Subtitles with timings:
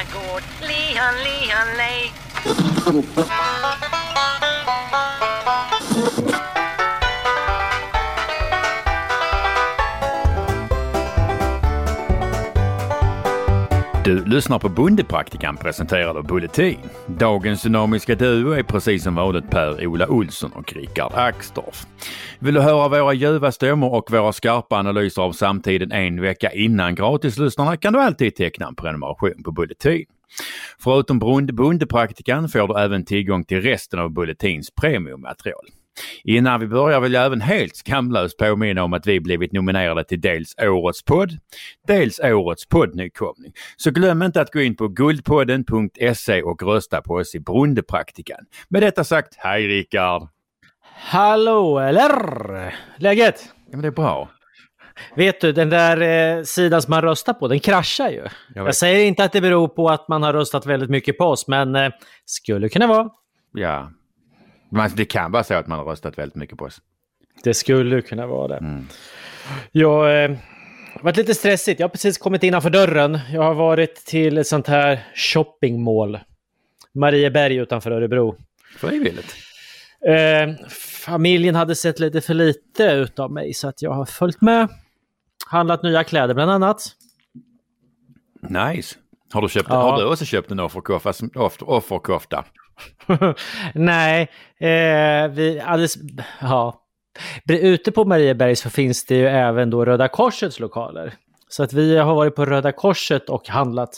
[0.00, 1.68] my god, Leon, Leon,
[6.34, 6.40] Lee.
[14.30, 16.78] lyssnar på Bondepraktikan presenterad av Bulletin.
[17.06, 21.86] Dagens dynamiska duo är precis som vanligt Per-Ola Olsson och Rickard Axdorff.
[22.38, 26.94] Vill du höra våra ljuva stämmor och våra skarpa analyser av samtiden en vecka innan
[26.94, 30.04] gratislyssnarna kan du alltid teckna en prenumeration på Bulletin.
[30.78, 31.18] Förutom
[31.52, 35.66] Bondepraktikan får du även tillgång till resten av Bulletins premiummaterial.
[36.24, 40.20] Innan vi börjar vill jag även helt skamlöst påminna om att vi blivit nominerade till
[40.20, 41.38] dels Årets podd,
[41.86, 43.52] dels Årets poddnykomling.
[43.76, 48.44] Så glöm inte att gå in på guldpodden.se och rösta på oss i Brundepraktikan.
[48.68, 50.28] Med detta sagt, hej Rickard!
[50.82, 52.74] Hallå eller?
[52.96, 53.44] Läget?
[53.70, 54.30] Ja, men det är bra.
[55.16, 56.00] Vet du, den där
[56.36, 58.26] eh, sidan som man röstar på, den kraschar ju.
[58.54, 61.24] Jag, jag, säger inte att det beror på att man har röstat väldigt mycket på
[61.24, 61.90] oss, men eh,
[62.24, 63.08] skulle kunna vara.
[63.52, 63.90] Ja,
[64.70, 66.80] men det kan vara så att man har röstat väldigt mycket på oss.
[67.44, 68.56] Det skulle kunna vara det.
[68.56, 68.86] Mm.
[69.72, 70.30] Jag eh,
[70.94, 71.80] har varit lite stressigt.
[71.80, 73.18] Jag har precis kommit innanför dörren.
[73.32, 76.18] Jag har varit till ett sånt här shoppingmål.
[76.94, 78.36] Marieberg utanför Örebro.
[78.76, 79.36] Frivilligt?
[80.06, 80.66] Eh,
[81.04, 84.68] familjen hade sett lite för lite utav mig så att jag har följt med.
[85.46, 86.82] Handlat nya kläder bland annat.
[88.42, 88.96] Nice.
[89.32, 89.74] Har du, köpt, ja.
[89.74, 92.44] har du också köpt en offerkofta?
[93.74, 94.22] Nej,
[94.60, 95.94] eh, vi alldeles,
[96.40, 96.86] ja.
[97.48, 101.14] Ute på Marieberg så finns det ju även då Röda Korsets lokaler.
[101.48, 103.90] Så att vi har varit på Röda Korset och handlat.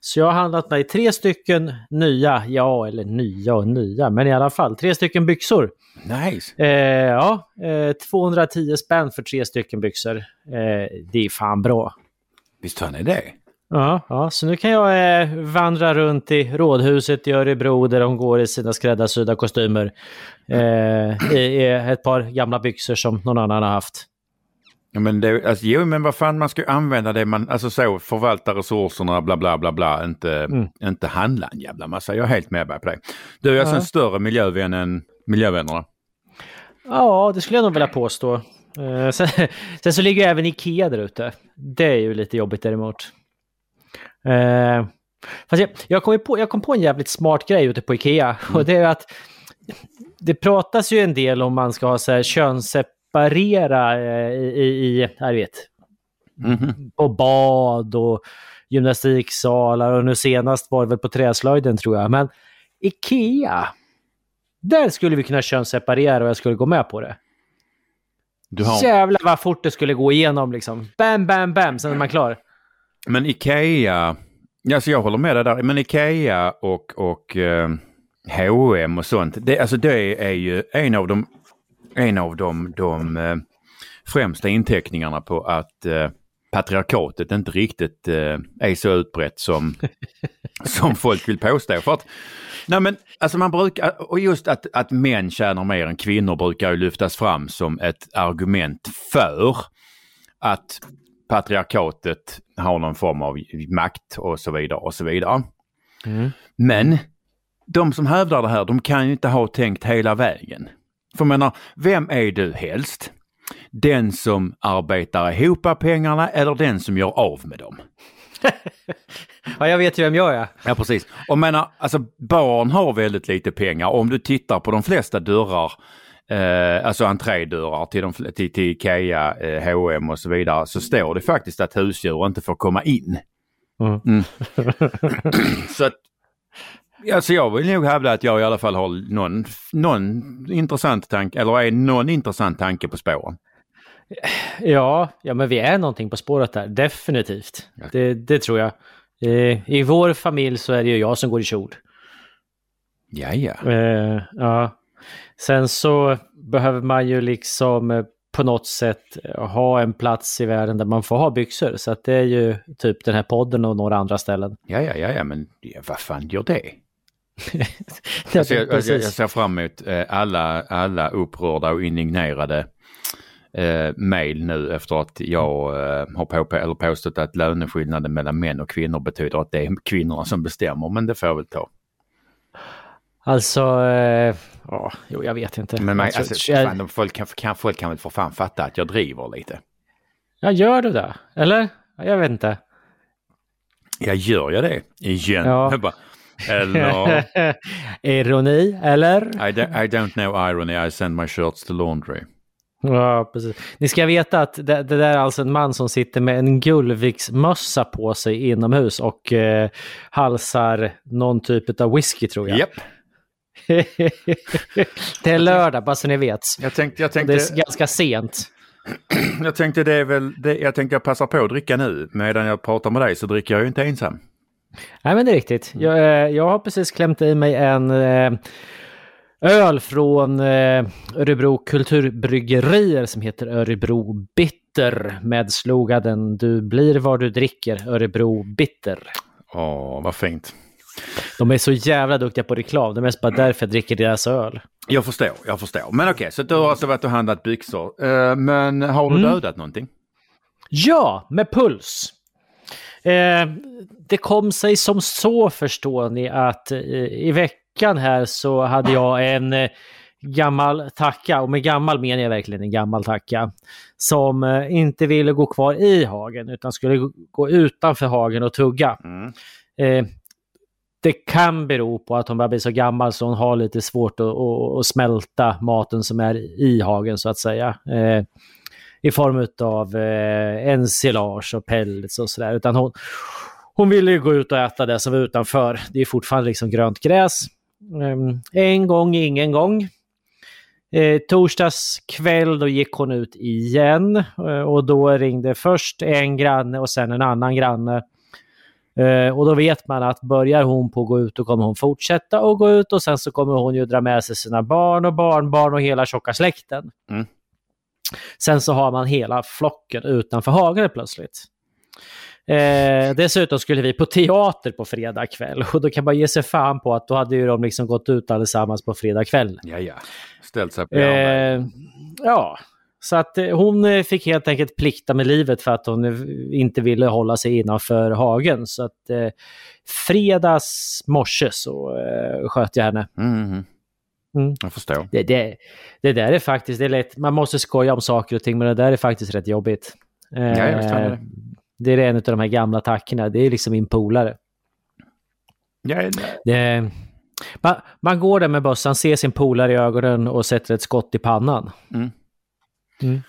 [0.00, 4.32] Så jag har handlat mig tre stycken nya, ja eller nya och nya, men i
[4.32, 5.70] alla fall tre stycken byxor.
[6.04, 6.62] Nice!
[6.62, 10.16] Eh, ja, eh, 210 spänn för tre stycken byxor.
[10.16, 11.94] Eh, det är fan bra.
[12.62, 13.22] Visst har ni det?
[13.70, 18.16] Ja, ja, så nu kan jag eh, vandra runt i rådhuset i Örebro där de
[18.16, 19.92] går i sina skräddarsydda kostymer.
[20.48, 24.06] Eh, i, i, ett par gamla byxor som någon annan har haft.
[24.92, 27.98] Ja, men det, alltså, jo, men vad fan, man ska använda det man, alltså så,
[27.98, 30.68] förvalta resurserna, bla bla bla bla, inte, mm.
[30.82, 32.14] inte handla en jävla massa.
[32.14, 32.98] Jag är helt med på det.
[33.40, 33.80] Du är alltså ja.
[33.80, 35.84] en större miljövän än miljövännerna?
[36.88, 38.34] Ja, det skulle jag nog vilja påstå.
[38.78, 39.28] Eh, sen,
[39.82, 41.32] sen, så ligger även Ikea där ute.
[41.56, 43.12] Det är ju lite jobbigt däremot.
[44.24, 44.86] Eh,
[45.50, 48.36] fast jag, jag, kom på, jag kom på en jävligt smart grej ute på Ikea.
[48.48, 48.56] Mm.
[48.56, 49.12] Och det är att
[50.18, 55.08] det pratas ju en del om man ska ha så här könsseparera eh, i, i,
[55.18, 55.68] jag vet,
[56.44, 56.90] mm.
[56.96, 58.20] på bad och
[58.68, 62.10] gymnastiksalar och nu senast var det väl på träslöjden tror jag.
[62.10, 62.28] Men
[62.80, 63.68] Ikea,
[64.60, 67.16] där skulle vi kunna könsseparera och jag skulle gå med på det.
[68.50, 68.82] Du har...
[68.82, 70.88] Jävlar vad fort det skulle gå igenom liksom.
[70.98, 72.38] Bam, bam, bam, sen är man klar.
[73.06, 74.16] Men Ikea,
[74.74, 77.70] alltså jag håller med dig där, men Ikea och, och eh,
[78.28, 81.26] H&M och sånt, det, alltså det är ju en av de,
[81.94, 83.36] en av de, de eh,
[84.06, 86.10] främsta inteckningarna på att eh,
[86.52, 89.74] patriarkatet inte riktigt eh, är så utbrett som,
[90.64, 91.80] som folk vill påstå.
[91.80, 92.06] För att,
[92.66, 96.70] nej men, alltså man brukar, och just att, att män tjänar mer än kvinnor brukar
[96.70, 99.56] ju lyftas fram som ett argument för
[100.40, 100.80] att
[101.34, 103.36] patriarkatet har någon form av
[103.68, 105.42] makt och så vidare och så vidare.
[106.06, 106.30] Mm.
[106.56, 106.98] Men
[107.66, 110.68] de som hävdar det här, de kan ju inte ha tänkt hela vägen.
[111.16, 113.12] För menar, vem är du helst?
[113.70, 117.80] Den som arbetar ihop pengarna eller den som gör av med dem?
[119.58, 120.46] ja, jag vet ju vem jag är.
[120.64, 121.06] Ja, precis.
[121.28, 123.88] Och menar, alltså barn har väldigt lite pengar.
[123.88, 125.72] Om du tittar på de flesta dörrar
[126.30, 131.14] eh, alltså entrédörrar till, de, till, till Ikea, eh, H&M och så vidare så står
[131.14, 133.18] det faktiskt att husdjur inte får komma in.
[133.80, 134.00] Mm.
[134.04, 134.24] Mm.
[135.68, 135.94] så att,
[137.12, 141.40] alltså jag vill nog hävda att jag i alla fall har någon, någon intressant tanke,
[141.40, 143.38] eller är någon intressant tanke på spåren.
[144.60, 147.68] Ja, ja men vi är någonting på spåret där, definitivt.
[147.74, 147.84] Ja.
[147.92, 148.72] Det, det, tror jag.
[149.20, 151.74] I, I vår familj så är det ju jag som går i kjol.
[153.10, 153.70] Ja, ja.
[153.70, 154.78] Eh, ja.
[155.40, 160.46] Sen så behöver man ju liksom eh, på något sätt eh, ha en plats i
[160.46, 161.76] världen där man får ha byxor.
[161.76, 164.56] Så att det är ju typ den här podden och några andra ställen.
[164.66, 165.46] Ja, ja, ja, ja men
[165.88, 166.62] vad fan gör det?
[168.32, 172.66] jag, jag, jag, ser fram emot eh, alla, alla upprörda och indignerade
[173.52, 178.60] eh, mail nu efter att jag eh, har på, eller påstått att löneskillnaden mellan män
[178.60, 180.88] och kvinnor betyder att det är kvinnorna som bestämmer.
[180.88, 181.70] Men det får jag väl ta.
[183.24, 184.36] Alltså, eh,
[184.68, 185.82] ja, jo, jag vet inte.
[185.82, 188.78] Men man, alltså, alltså, fan, folk, kan, kan, folk kan väl för fan fatta att
[188.78, 189.60] jag driver lite?
[190.40, 191.14] Ja, gör du det?
[191.36, 191.68] Eller?
[191.96, 192.58] Jag vet inte.
[193.98, 195.46] Jag gör jag det igen?
[195.46, 195.70] Ja.
[195.70, 195.94] Jag bara,
[196.48, 197.24] eller?
[198.02, 199.22] Ironi, eller?
[199.22, 202.20] I, don't, I don't know irony, I send my shirts to laundry.
[202.82, 203.56] Ja, precis.
[203.78, 206.60] Ni ska veta att det, det där är alltså en man som sitter med en
[206.60, 209.70] Gullviksmössa på sig inomhus och eh,
[210.10, 212.58] halsar någon typ av whisky tror jag.
[212.58, 212.70] Japp.
[215.22, 216.40] det är lördag, bara så ni vet.
[216.60, 218.50] Jag tänkte, jag tänkte, det är ganska sent.
[219.42, 222.08] jag tänkte det är väl, det, jag tänkte jag passar på att dricka nu.
[222.12, 224.18] Medan jag pratar med dig så dricker jag ju inte ensam.
[225.02, 225.72] Nej, men det är riktigt.
[225.78, 228.32] Jag, eh, jag har precis klämt i mig en eh,
[229.40, 230.86] öl från eh,
[231.16, 238.98] Örebro Kulturbryggerier som heter Örebro Bitter med sloganen Du blir vad du dricker, Örebro Bitter.
[239.52, 240.54] Åh, vad fint.
[241.38, 242.94] De är så jävla duktiga på reklam.
[242.94, 244.60] Det är mest bara därför jag dricker deras öl.
[244.88, 245.92] Jag förstår, jag förstår.
[245.92, 248.04] Men okej, så du har alltså varit och handlat byxor.
[248.04, 249.30] Eh, men har du Mm.
[249.32, 249.86] dödat någonting?
[250.70, 252.12] Ja, med puls.
[253.02, 253.46] Eh,
[254.08, 259.34] det kom sig som så förstår ni att eh, i veckan här så hade jag
[259.34, 259.70] en eh,
[260.20, 263.52] gammal tacka, och med gammal menar jag verkligen en gammal tacka,
[263.96, 268.98] som inte ville gå kvar i hagen utan skulle gå- gå utanför hagen och tugga.
[269.04, 269.32] Mm.
[271.04, 274.20] Det kan bero på att hon börjar bli så gammal så hon har lite svårt
[274.20, 277.78] att, att, att smälta maten som är i hagen så att säga.
[277.90, 278.24] Eh,
[279.02, 282.54] I form av eh, ensilage och pellets och sådär.
[282.54, 282.92] Utan hon,
[283.74, 285.80] hon ville ju gå ut och äta det som var utanför.
[285.90, 287.40] Det är fortfarande liksom grönt gräs.
[288.02, 289.88] Eh, en gång, ingen gång.
[290.92, 296.78] Eh, torsdags kväll då gick hon ut igen eh, och då ringde först en granne
[296.78, 298.02] och sen en annan granne.
[298.96, 301.76] Eh, och då vet man att börjar hon på att gå ut då kommer hon
[301.76, 305.04] fortsätta att gå ut och sen så kommer hon ju dra med sig sina barn
[305.04, 306.90] och barnbarn och hela tjocka släkten.
[307.10, 307.26] Mm.
[308.38, 311.44] Sen så har man hela flocken utanför hagen plötsligt.
[312.46, 316.42] Eh, dessutom skulle vi på teater på fredag kväll och då kan man ge sig
[316.42, 319.58] fan på att då hade ju de liksom gått ut allesammans på fredag kväll.
[319.62, 319.94] Ja, ja.
[320.42, 320.94] Ställt sig på.
[320.94, 321.64] Eh,
[322.22, 322.58] ja,
[323.04, 326.14] så att eh, hon eh, fick helt enkelt plikta med livet för att hon eh,
[326.60, 328.66] inte ville hålla sig innanför hagen.
[328.66, 329.28] Så att eh,
[330.06, 333.08] fredags morse så eh, sköt jag henne.
[333.18, 333.64] Mm, mm.
[334.36, 334.54] Mm.
[334.62, 335.08] Jag förstår.
[335.12, 335.56] Det, det,
[336.02, 338.68] det där är faktiskt, det är lätt, man måste skoja om saker och ting men
[338.68, 339.94] det där är faktiskt rätt jobbigt.
[340.36, 341.18] Eh, Ja, jag förstår det.
[341.78, 344.36] det är en av de här gamla attackerna, det är liksom min polare.
[345.82, 346.10] Ja,
[346.44, 346.90] Det,
[347.60, 351.14] man, man går där med bössan, ser sin polare i ögonen och sätter ett skott
[351.14, 351.70] i pannan.
[351.94, 352.10] Mm.
[353.02, 353.20] Mm.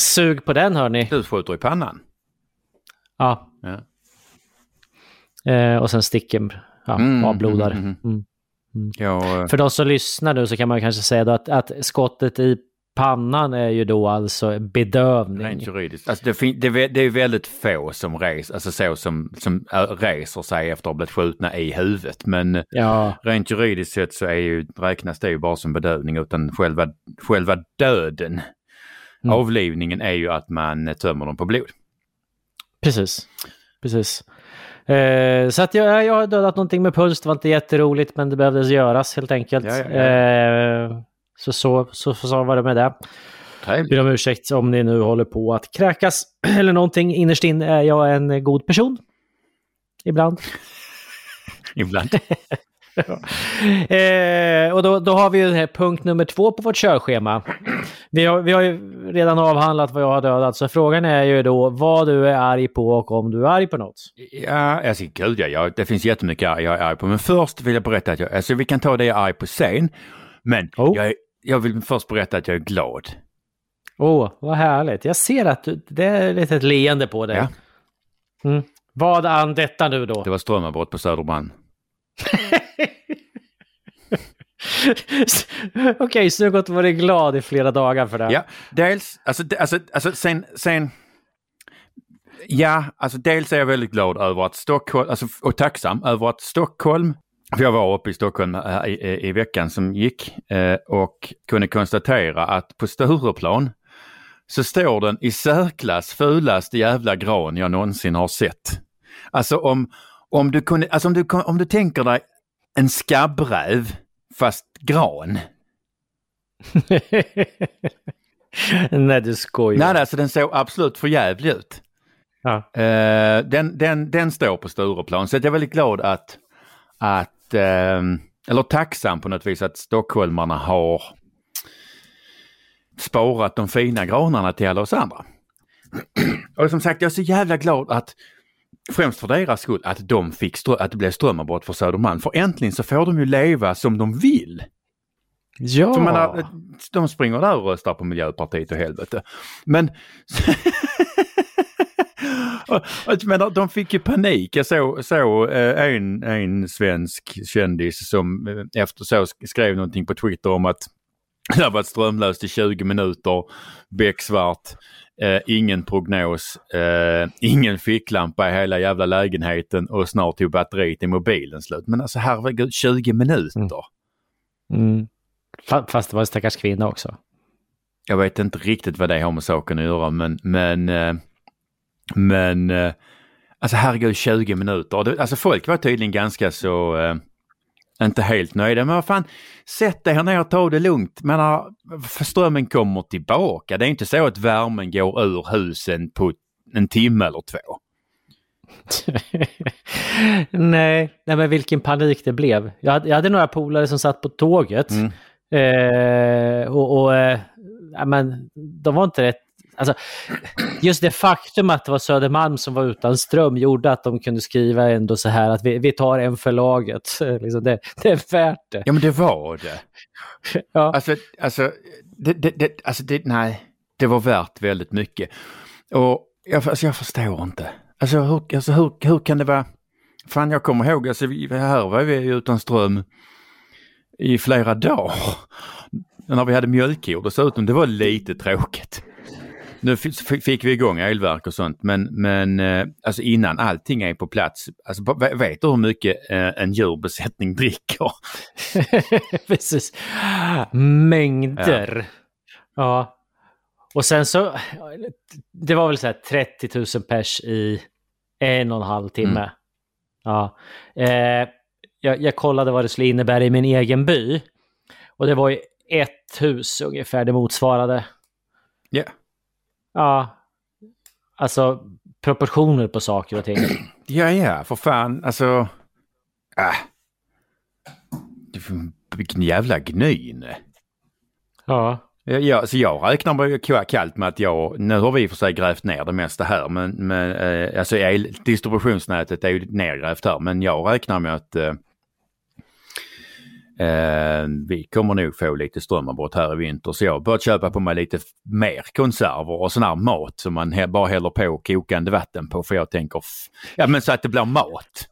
[0.00, 1.04] Sug på den hörni.
[1.10, 2.00] du skjuter i pannan.
[3.18, 3.50] Ja.
[3.62, 3.80] Ja.
[5.52, 7.70] Eh, och sen sticker ja, Mm, avblodar.
[7.70, 8.24] mm, mm,
[8.74, 8.90] Mm.
[8.98, 11.70] Jag, eh, För de som lyssnar nu så kan man kanske säga då att, att
[11.80, 12.56] skottet i
[12.94, 15.46] pannan är ju då alltså bedövning.
[15.46, 16.08] Rent juridiskt.
[16.08, 19.78] Alltså det, fin- det, det är väldigt få som reser, alltså så som, som äh,
[19.78, 22.26] reser sig efter att ha blivit skjutna i huvudet.
[22.26, 26.50] Men Ja, rent juridiskt sett så är ju, räknas det ju bara som bedövning utan
[26.52, 26.86] själva,
[27.28, 28.40] själva döden,
[29.24, 29.36] Mm.
[29.36, 31.66] avlivningen är ju att man tömmer dem på blod.
[32.82, 33.28] precis.
[33.82, 34.24] Precis.
[34.86, 37.20] Eh, så att jag, jag har dödat någonting med puls.
[37.20, 39.64] Det var inte jätteroligt men det behövdes göras helt enkelt.
[39.66, 40.02] Ja, ja, ja.
[40.02, 40.98] Eh,
[41.38, 42.94] så, så, så, så var det med det.
[43.66, 46.24] Ber om ursäkt om ni nu håller på att kräkas
[46.58, 47.14] eller någonting.
[47.14, 48.98] Innerst inne är jag en god person.
[50.04, 50.40] Ibland.
[51.74, 52.14] Ibland.
[53.88, 57.42] eh, och då, då har vi ju den här punkt nummer två på vårt körschema.
[58.10, 58.78] Vi har, vi har ju
[59.12, 62.68] redan avhandlat vad jag har dödat, så frågan är ju då vad du är arg
[62.68, 63.94] på och om du är arg på något.
[64.32, 67.06] Ja, alltså gud ja, jag, det finns jättemycket jag är arg på.
[67.06, 69.32] Men först vill jag berätta att jag, alltså vi kan ta det jag är arg
[69.32, 69.88] på sen.
[70.44, 70.96] Men Oh.
[70.96, 73.08] jag, är- jag vill först berätta att jag är glad.
[73.98, 75.04] Åh, oh, vad härligt.
[75.04, 77.36] Jag ser att du, det är ett litet leende på dig.
[77.36, 77.48] Ja.
[78.50, 78.62] Mm.
[78.94, 80.22] Vad an detta nu då?
[80.22, 81.50] Det var strömavbrott på Söderbrand.
[85.98, 88.32] Okej, så du har gått och varit glad i flera dagar för det?
[88.32, 90.90] Ja, dels, alltså, alltså, alltså sen, sen,
[92.46, 96.40] ja, alltså dels är jag väldigt glad över att Stockholm, alltså, och tacksam över att
[96.40, 97.14] Stockholm,
[97.56, 101.34] för jag var uppe i Stockholm här i, i, i veckan som gick eh, och
[101.48, 103.70] kunde konstatera att på Stureplan
[104.46, 108.80] så står den i särklass fulaste jävla gran jag någonsin har sett.
[109.30, 109.90] Alltså om,
[110.30, 112.20] om du kunde, alltså om du, om du tänker dig
[112.74, 113.96] en skabbräv
[114.38, 115.38] fast gran.
[118.90, 119.78] Nej, du skojar.
[119.78, 121.82] Nej, alltså den såg absolut för jävlig ut.
[122.42, 122.56] Ja.
[122.80, 126.38] Eh, den, den, den står på Stureplan så jag är väldigt glad att,
[126.98, 131.02] att ehm, eller tacksam på något vis att stockholmarna har
[132.98, 135.24] sparat de fina granarna till alla oss andra.
[136.56, 138.14] Och som sagt, jag är så jävla glad att
[138.92, 142.20] främst för deras skull, att, de fick att det blev strömavbrott för Södermalm.
[142.20, 144.64] För äntligen så får de ju leva som de vill.
[145.58, 146.00] Ja!
[146.00, 146.46] Menar,
[146.92, 149.22] de springer där och röstar på Miljöpartiet och helvete.
[149.64, 149.90] Men...
[153.26, 154.56] Menar, de fick ju panik.
[154.56, 160.06] Jag såg så, eh, en, en svensk kändis som eh, efter så sk- skrev någonting
[160.06, 160.78] på Twitter om att
[161.56, 163.42] det har varit strömlöst i 20 minuter,
[163.90, 164.68] becksvart,
[165.22, 171.06] eh, ingen prognos, eh, ingen ficklampa i hela jävla lägenheten och snart tog batteriet i
[171.06, 171.84] mobilen slut.
[171.86, 173.80] Men alltså herregud, 20 minuter.
[174.74, 175.06] Mm.
[175.68, 177.16] Fa- Fast det var en stackars kvinna också.
[178.08, 181.14] Jag vet inte riktigt vad det har med saken att göra men, men, eh,
[182.14, 182.92] men eh,
[183.58, 185.20] alltså herregud 20 minuter.
[185.20, 187.14] Alltså folk var tydligen ganska så eh,
[188.06, 188.84] inte helt nöjda.
[188.84, 189.24] Men vad fan,
[189.78, 191.20] sätt dig här ner och ta det lugnt.
[191.22, 191.38] Men
[192.08, 193.78] för strömmen kommer tillbaka.
[193.78, 196.32] Det är inte så att värmen går ur husen på
[196.74, 197.58] en timme eller två.
[200.50, 202.70] nej, nej, men vilken panik det blev.
[202.80, 204.90] Jag hade, jag hade några polare som satt på tåget.
[204.90, 205.12] Mm.
[205.52, 207.38] Eh, och och eh,
[208.06, 209.36] men, de var inte rätt...
[209.88, 210.04] Alltså,
[210.80, 214.40] just det faktum att det var Södermalm som var utan ström gjorde att de kunde
[214.40, 217.18] skriva ändå så här att vi, vi tar en för laget.
[217.40, 218.82] liksom det, det är värt det.
[218.86, 219.80] Ja men det var det.
[220.72, 220.94] Ja.
[220.94, 221.72] Alltså, alltså,
[222.04, 223.66] det, det, det, alltså det, nej,
[223.98, 225.30] det var värt väldigt mycket.
[225.94, 227.70] Och jag, alltså, jag förstår inte.
[228.00, 229.66] Alltså, hur, alltså hur, hur kan det vara?
[230.26, 233.04] Fan jag kommer ihåg, alltså, vi, här var vi utan ström
[234.18, 235.14] i flera dagar.
[236.26, 239.04] När vi hade mjölkkor dessutom, det var lite tråkigt.
[239.84, 244.26] Nu fick vi igång elverk och sånt men, men eh, alltså innan allting är på
[244.26, 245.02] plats, alltså,
[245.34, 248.12] vet du hur mycket eh, en djurbesättning dricker?
[249.46, 249.92] Precis.
[250.72, 252.04] Mängder.
[252.76, 253.18] Ja.
[253.94, 254.52] Och sen så,
[255.52, 257.82] det var väl så här 30 000 pers i
[258.38, 259.40] en och en halv timme.
[259.40, 259.50] Mm.
[260.24, 260.56] Ja.
[260.96, 261.48] Eh,
[262.00, 264.40] jag, jag kollade vad det skulle innebära i min egen by.
[265.16, 265.58] Och det var ju
[265.88, 268.04] ett hus ungefär det motsvarade.
[268.90, 269.04] Ja.
[269.92, 270.38] Ja.
[271.36, 271.84] Alltså
[272.24, 273.58] proportioner på saker och ting.
[274.06, 275.24] Ja, ja, för fan.
[275.24, 275.68] Alltså...
[276.56, 276.74] Äh.
[279.16, 280.56] Vilken jävla gnyne.
[281.66, 281.98] Ja.
[282.24, 285.52] Ja, alltså jag räknar med kallt med att jag, nu har vi i för sig
[285.52, 290.38] grävt ner det mesta här, men, men eh, alltså el, distributionsnätet är ju nergrävt här,
[290.38, 291.56] men jag räknar med att
[293.82, 296.92] eh, vi kommer nog få lite strömavbrott här i vinter.
[296.92, 300.54] Så jag har börjat köpa på mig lite mer konserver och sån här mat som
[300.54, 303.22] man bara häller på kokande vatten på för jag tänker,
[303.76, 305.08] ja men så att det blir mat.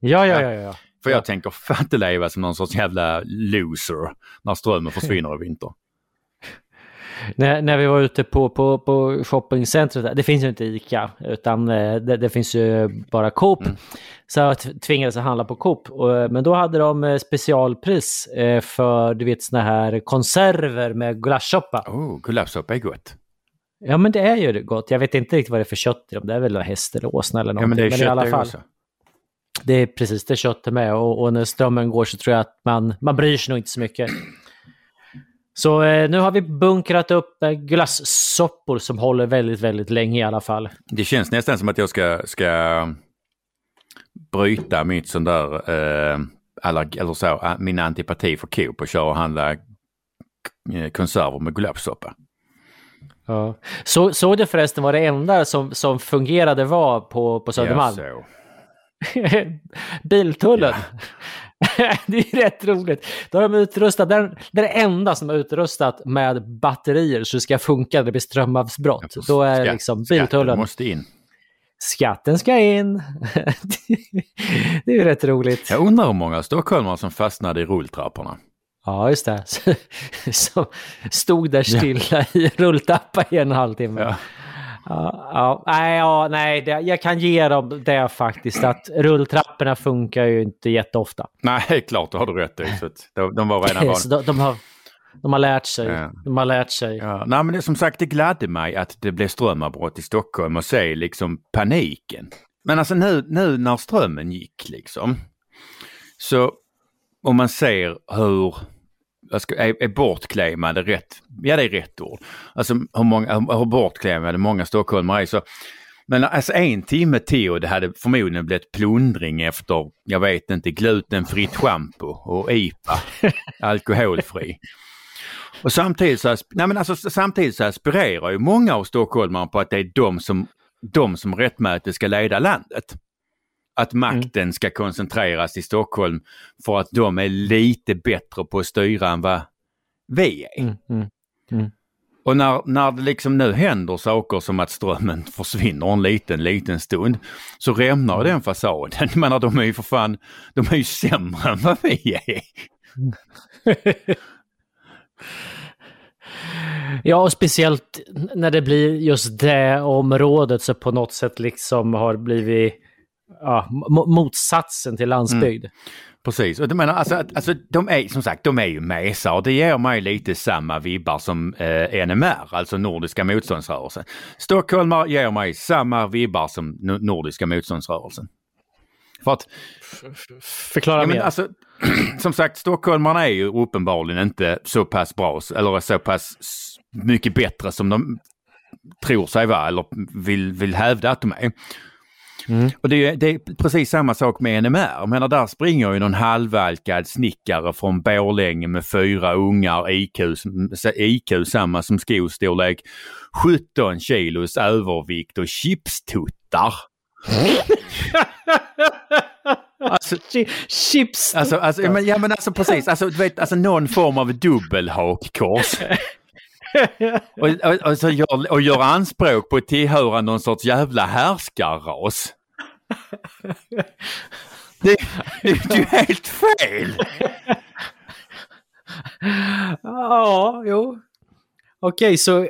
[0.00, 0.74] Ja, ja, ja, ja.
[1.02, 1.16] För Ja.
[1.16, 5.70] jag tänker fan inte leva som någon sorts jävla loser när strömmen försvinner i vinter.
[7.36, 11.68] När, när vi var ute på, på, på shoppingcentret, det finns ju inte ICA, utan
[11.68, 13.62] eh, det, det finns ju bara Coop.
[13.62, 13.76] Mm.
[14.26, 15.88] Så jag tvingades att handla på Coop.
[15.88, 18.28] Eh, men då hade de eh, specialpris
[18.62, 21.84] för, du vet, såna här konserver med gulaschsoppa.
[21.86, 23.14] Oh, gulaschsoppa är gott.
[23.84, 24.90] Ja, men det är ju gott.
[24.90, 26.26] Jag vet inte riktigt vad det är för kött i dem.
[26.26, 27.68] Det är väl häst eller åsna eller Ja någonting.
[27.68, 28.46] men det är i kött alla det fall.
[29.64, 32.40] Det är precis det är köttet med och, och när strömmen går så tror jag
[32.40, 34.10] att man, man bryr sig nog inte så mycket.
[35.54, 40.22] Så eh, nu har vi bunkrat upp eh, glassoppor som håller väldigt, väldigt länge i
[40.22, 40.68] alla fall.
[40.86, 42.88] Det känns nästan som att jag ska, ska
[44.32, 46.18] bryta mitt sån där, eh,
[46.62, 49.52] allerg, eller så, min antipati för Coop och köra och handla
[50.72, 52.14] eh, konserver med gulaschsoppa.
[53.26, 53.54] Ja.
[53.84, 57.96] Så, såg du förresten vad det enda som, som fungerade var på, på Södermalm?
[58.02, 58.24] Ja, så.
[60.02, 60.74] Biltullen.
[62.06, 63.06] det är rätt roligt.
[63.30, 67.40] Då har de utrustat, det är det enda som är utrustat med batterier så det
[67.40, 69.14] ska funka när det blir strömavbrott.
[69.26, 70.58] Då är Skatt- liksom skatten biltullen.
[70.58, 71.04] måste in.
[71.78, 72.94] Skatten ska in.
[74.84, 75.70] det är ju rätt roligt.
[75.70, 78.36] Jag undrar hur många stockholmare som fastnade i rulltrapporna.
[78.86, 79.44] Ja, just det.
[80.32, 80.64] Som
[81.10, 84.00] stod där stilla i rulltrappa i en halvtimme.
[84.00, 84.16] Ja.
[84.84, 90.42] Ja, nej, ja, nej det, jag kan ge dem det faktiskt att rulltrapporna funkar ju
[90.42, 91.26] inte jätteofta.
[91.42, 92.66] Nej, klart, det har du rätt i.
[92.80, 93.98] Så de, de var redan vana.
[94.08, 94.56] de, de, har,
[95.22, 95.86] de har lärt sig.
[95.88, 96.12] Ja.
[96.24, 96.96] De har lärt sig.
[96.96, 100.56] Ja, nej men det, som sagt det gladde mig att det blev strömavbrott i Stockholm
[100.56, 102.30] och se liksom paniken.
[102.64, 105.16] Men alltså nu, nu när strömmen gick liksom.
[106.18, 106.52] Så
[107.22, 108.54] om man ser hur,
[109.40, 112.20] ska, är, är bortklemade rätt, ja det är rätt ord.
[112.54, 115.42] Alltså hur, många, hur, bortklemade många stockholmare är så.
[116.06, 120.70] Men alltså en timme till och det hade förmodligen blivit plundring efter, jag vet inte,
[120.70, 123.00] glutenfritt schampo och IPA,
[123.60, 124.58] alkoholfri.
[125.62, 129.70] Och samtidigt så, nej men alltså, samtidigt så aspirerar ju många av stockholmarna på att
[129.70, 130.46] det är de som
[130.92, 132.84] de som rättmätigt ska leda landet.
[133.74, 136.20] Att makten ska koncentreras i Stockholm
[136.64, 139.40] för att de är lite bättre på att styra än vad
[140.08, 140.60] vi är.
[140.60, 140.76] Mm,
[141.50, 141.70] mm.
[142.24, 146.80] Och när, när det liksom nu händer saker som att strömmen försvinner en liten, liten
[146.80, 147.18] stund
[147.58, 148.90] så rämnar den fasaden.
[149.00, 150.18] Jag menar de är ju för fan,
[150.54, 152.42] de är ju sämre än vad vi är.
[157.04, 158.00] Ja, och speciellt
[158.34, 162.81] när det blir just det området så på något sätt liksom har blivit
[163.42, 165.66] ja, mo- motsatsen till landsbygd.
[166.24, 169.52] Precis, och menar alltså, alltså de är som sagt, de är ju mesar och det
[169.52, 174.04] ger mig lite samma vibbar som eh, NMR, alltså Nordiska motståndsrörelsen.
[174.38, 178.28] Stockholmar ger mig samma vibbar som no- Nordiska motståndsrörelsen.
[179.24, 179.46] För att,
[180.72, 181.20] Förklara ja, mer.
[181.20, 181.48] alltså,
[182.18, 186.36] som sagt, stockholmarna är ju uppenbarligen inte så pass bra, eller så pass
[186.92, 188.18] mycket bättre som de
[189.06, 189.84] tror sig vara eller
[190.24, 191.52] vill, vill hävda att de är.
[192.48, 192.70] Mm.
[192.80, 194.88] Och det är, det är precis samma sak med NMR.
[194.98, 200.20] Jag menar, där springer ju någon halvalkad snickare från Borlänge med fyra ungar, IQ,
[200.96, 202.80] IQ samma som skostorlek,
[203.44, 206.74] 17 kilos övervikt och chipstuttar.
[209.90, 211.34] alltså, Chi- Chips!
[211.34, 215.74] Alltså, alltså, men, ja men alltså precis, alltså, du vet, alltså någon form av dubbelhakkors.
[217.40, 222.34] Och, och, och, så gör, och gör anspråk på att tillhöra någon sorts jävla härskarras.
[224.80, 224.96] Det,
[225.42, 226.94] det är ju helt fel!
[229.82, 230.98] ja, jo.
[231.80, 232.46] Okej, så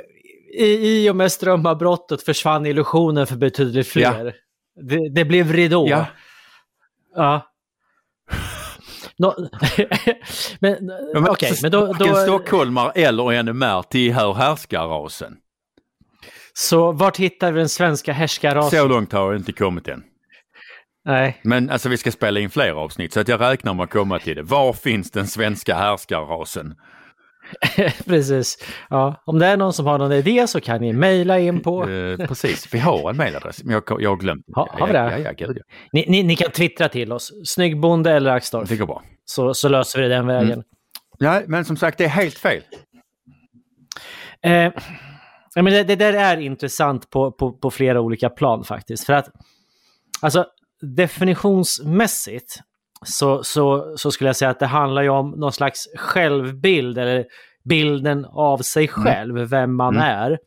[0.53, 4.35] i, i och med strömavbrottet försvann illusionen för betydligt fler.
[4.81, 5.87] Det, det blev ridå.
[5.89, 6.05] Ja.
[7.15, 7.52] Ja.
[9.23, 9.35] Nå,
[10.59, 11.93] men men alltså, men då...
[11.93, 15.33] Då stockholmar eller NMR tillhör härskarrasen.
[16.53, 18.79] så vart hittar vi den svenska härskarrasen?
[18.79, 20.03] Så långt har jag inte kommit än.
[21.05, 21.39] Nej.
[21.43, 24.19] Men alltså vi ska spela in fler avsnitt så att jag räknar med att komma
[24.19, 24.43] till det.
[24.43, 26.75] Var finns den svenska härskarrasen?
[28.05, 28.57] Precis.
[28.89, 31.89] Ja, om det är någon som har någon idé så kan ni mejla in på...
[31.89, 33.63] Eh, precis, vi har en mejladress.
[33.63, 34.45] Men jag, jag har glömt.
[34.55, 34.99] Ha- har vi det?
[34.99, 35.63] Ja, ja, gud ja.
[35.93, 37.31] Ni, ni, ni kan twittra till oss.
[37.45, 38.69] Snyggbonde eller Axdorff.
[38.69, 39.03] Det går bra.
[39.25, 40.63] Så, så löser vi det den vägen.
[41.19, 42.61] Nej, men som sagt det är helt fel.
[44.41, 44.73] Eh,
[45.55, 49.05] men det, det där är intressant på, på, på flera olika plan faktiskt.
[49.05, 49.29] För att
[50.21, 50.45] alltså
[50.81, 52.59] definitionsmässigt
[53.05, 57.25] så, så, så skulle jag säga att det handlar ju om någon slags självbild eller
[57.63, 60.07] bilden av sig själv, vem man Mm.
[60.07, 60.37] är.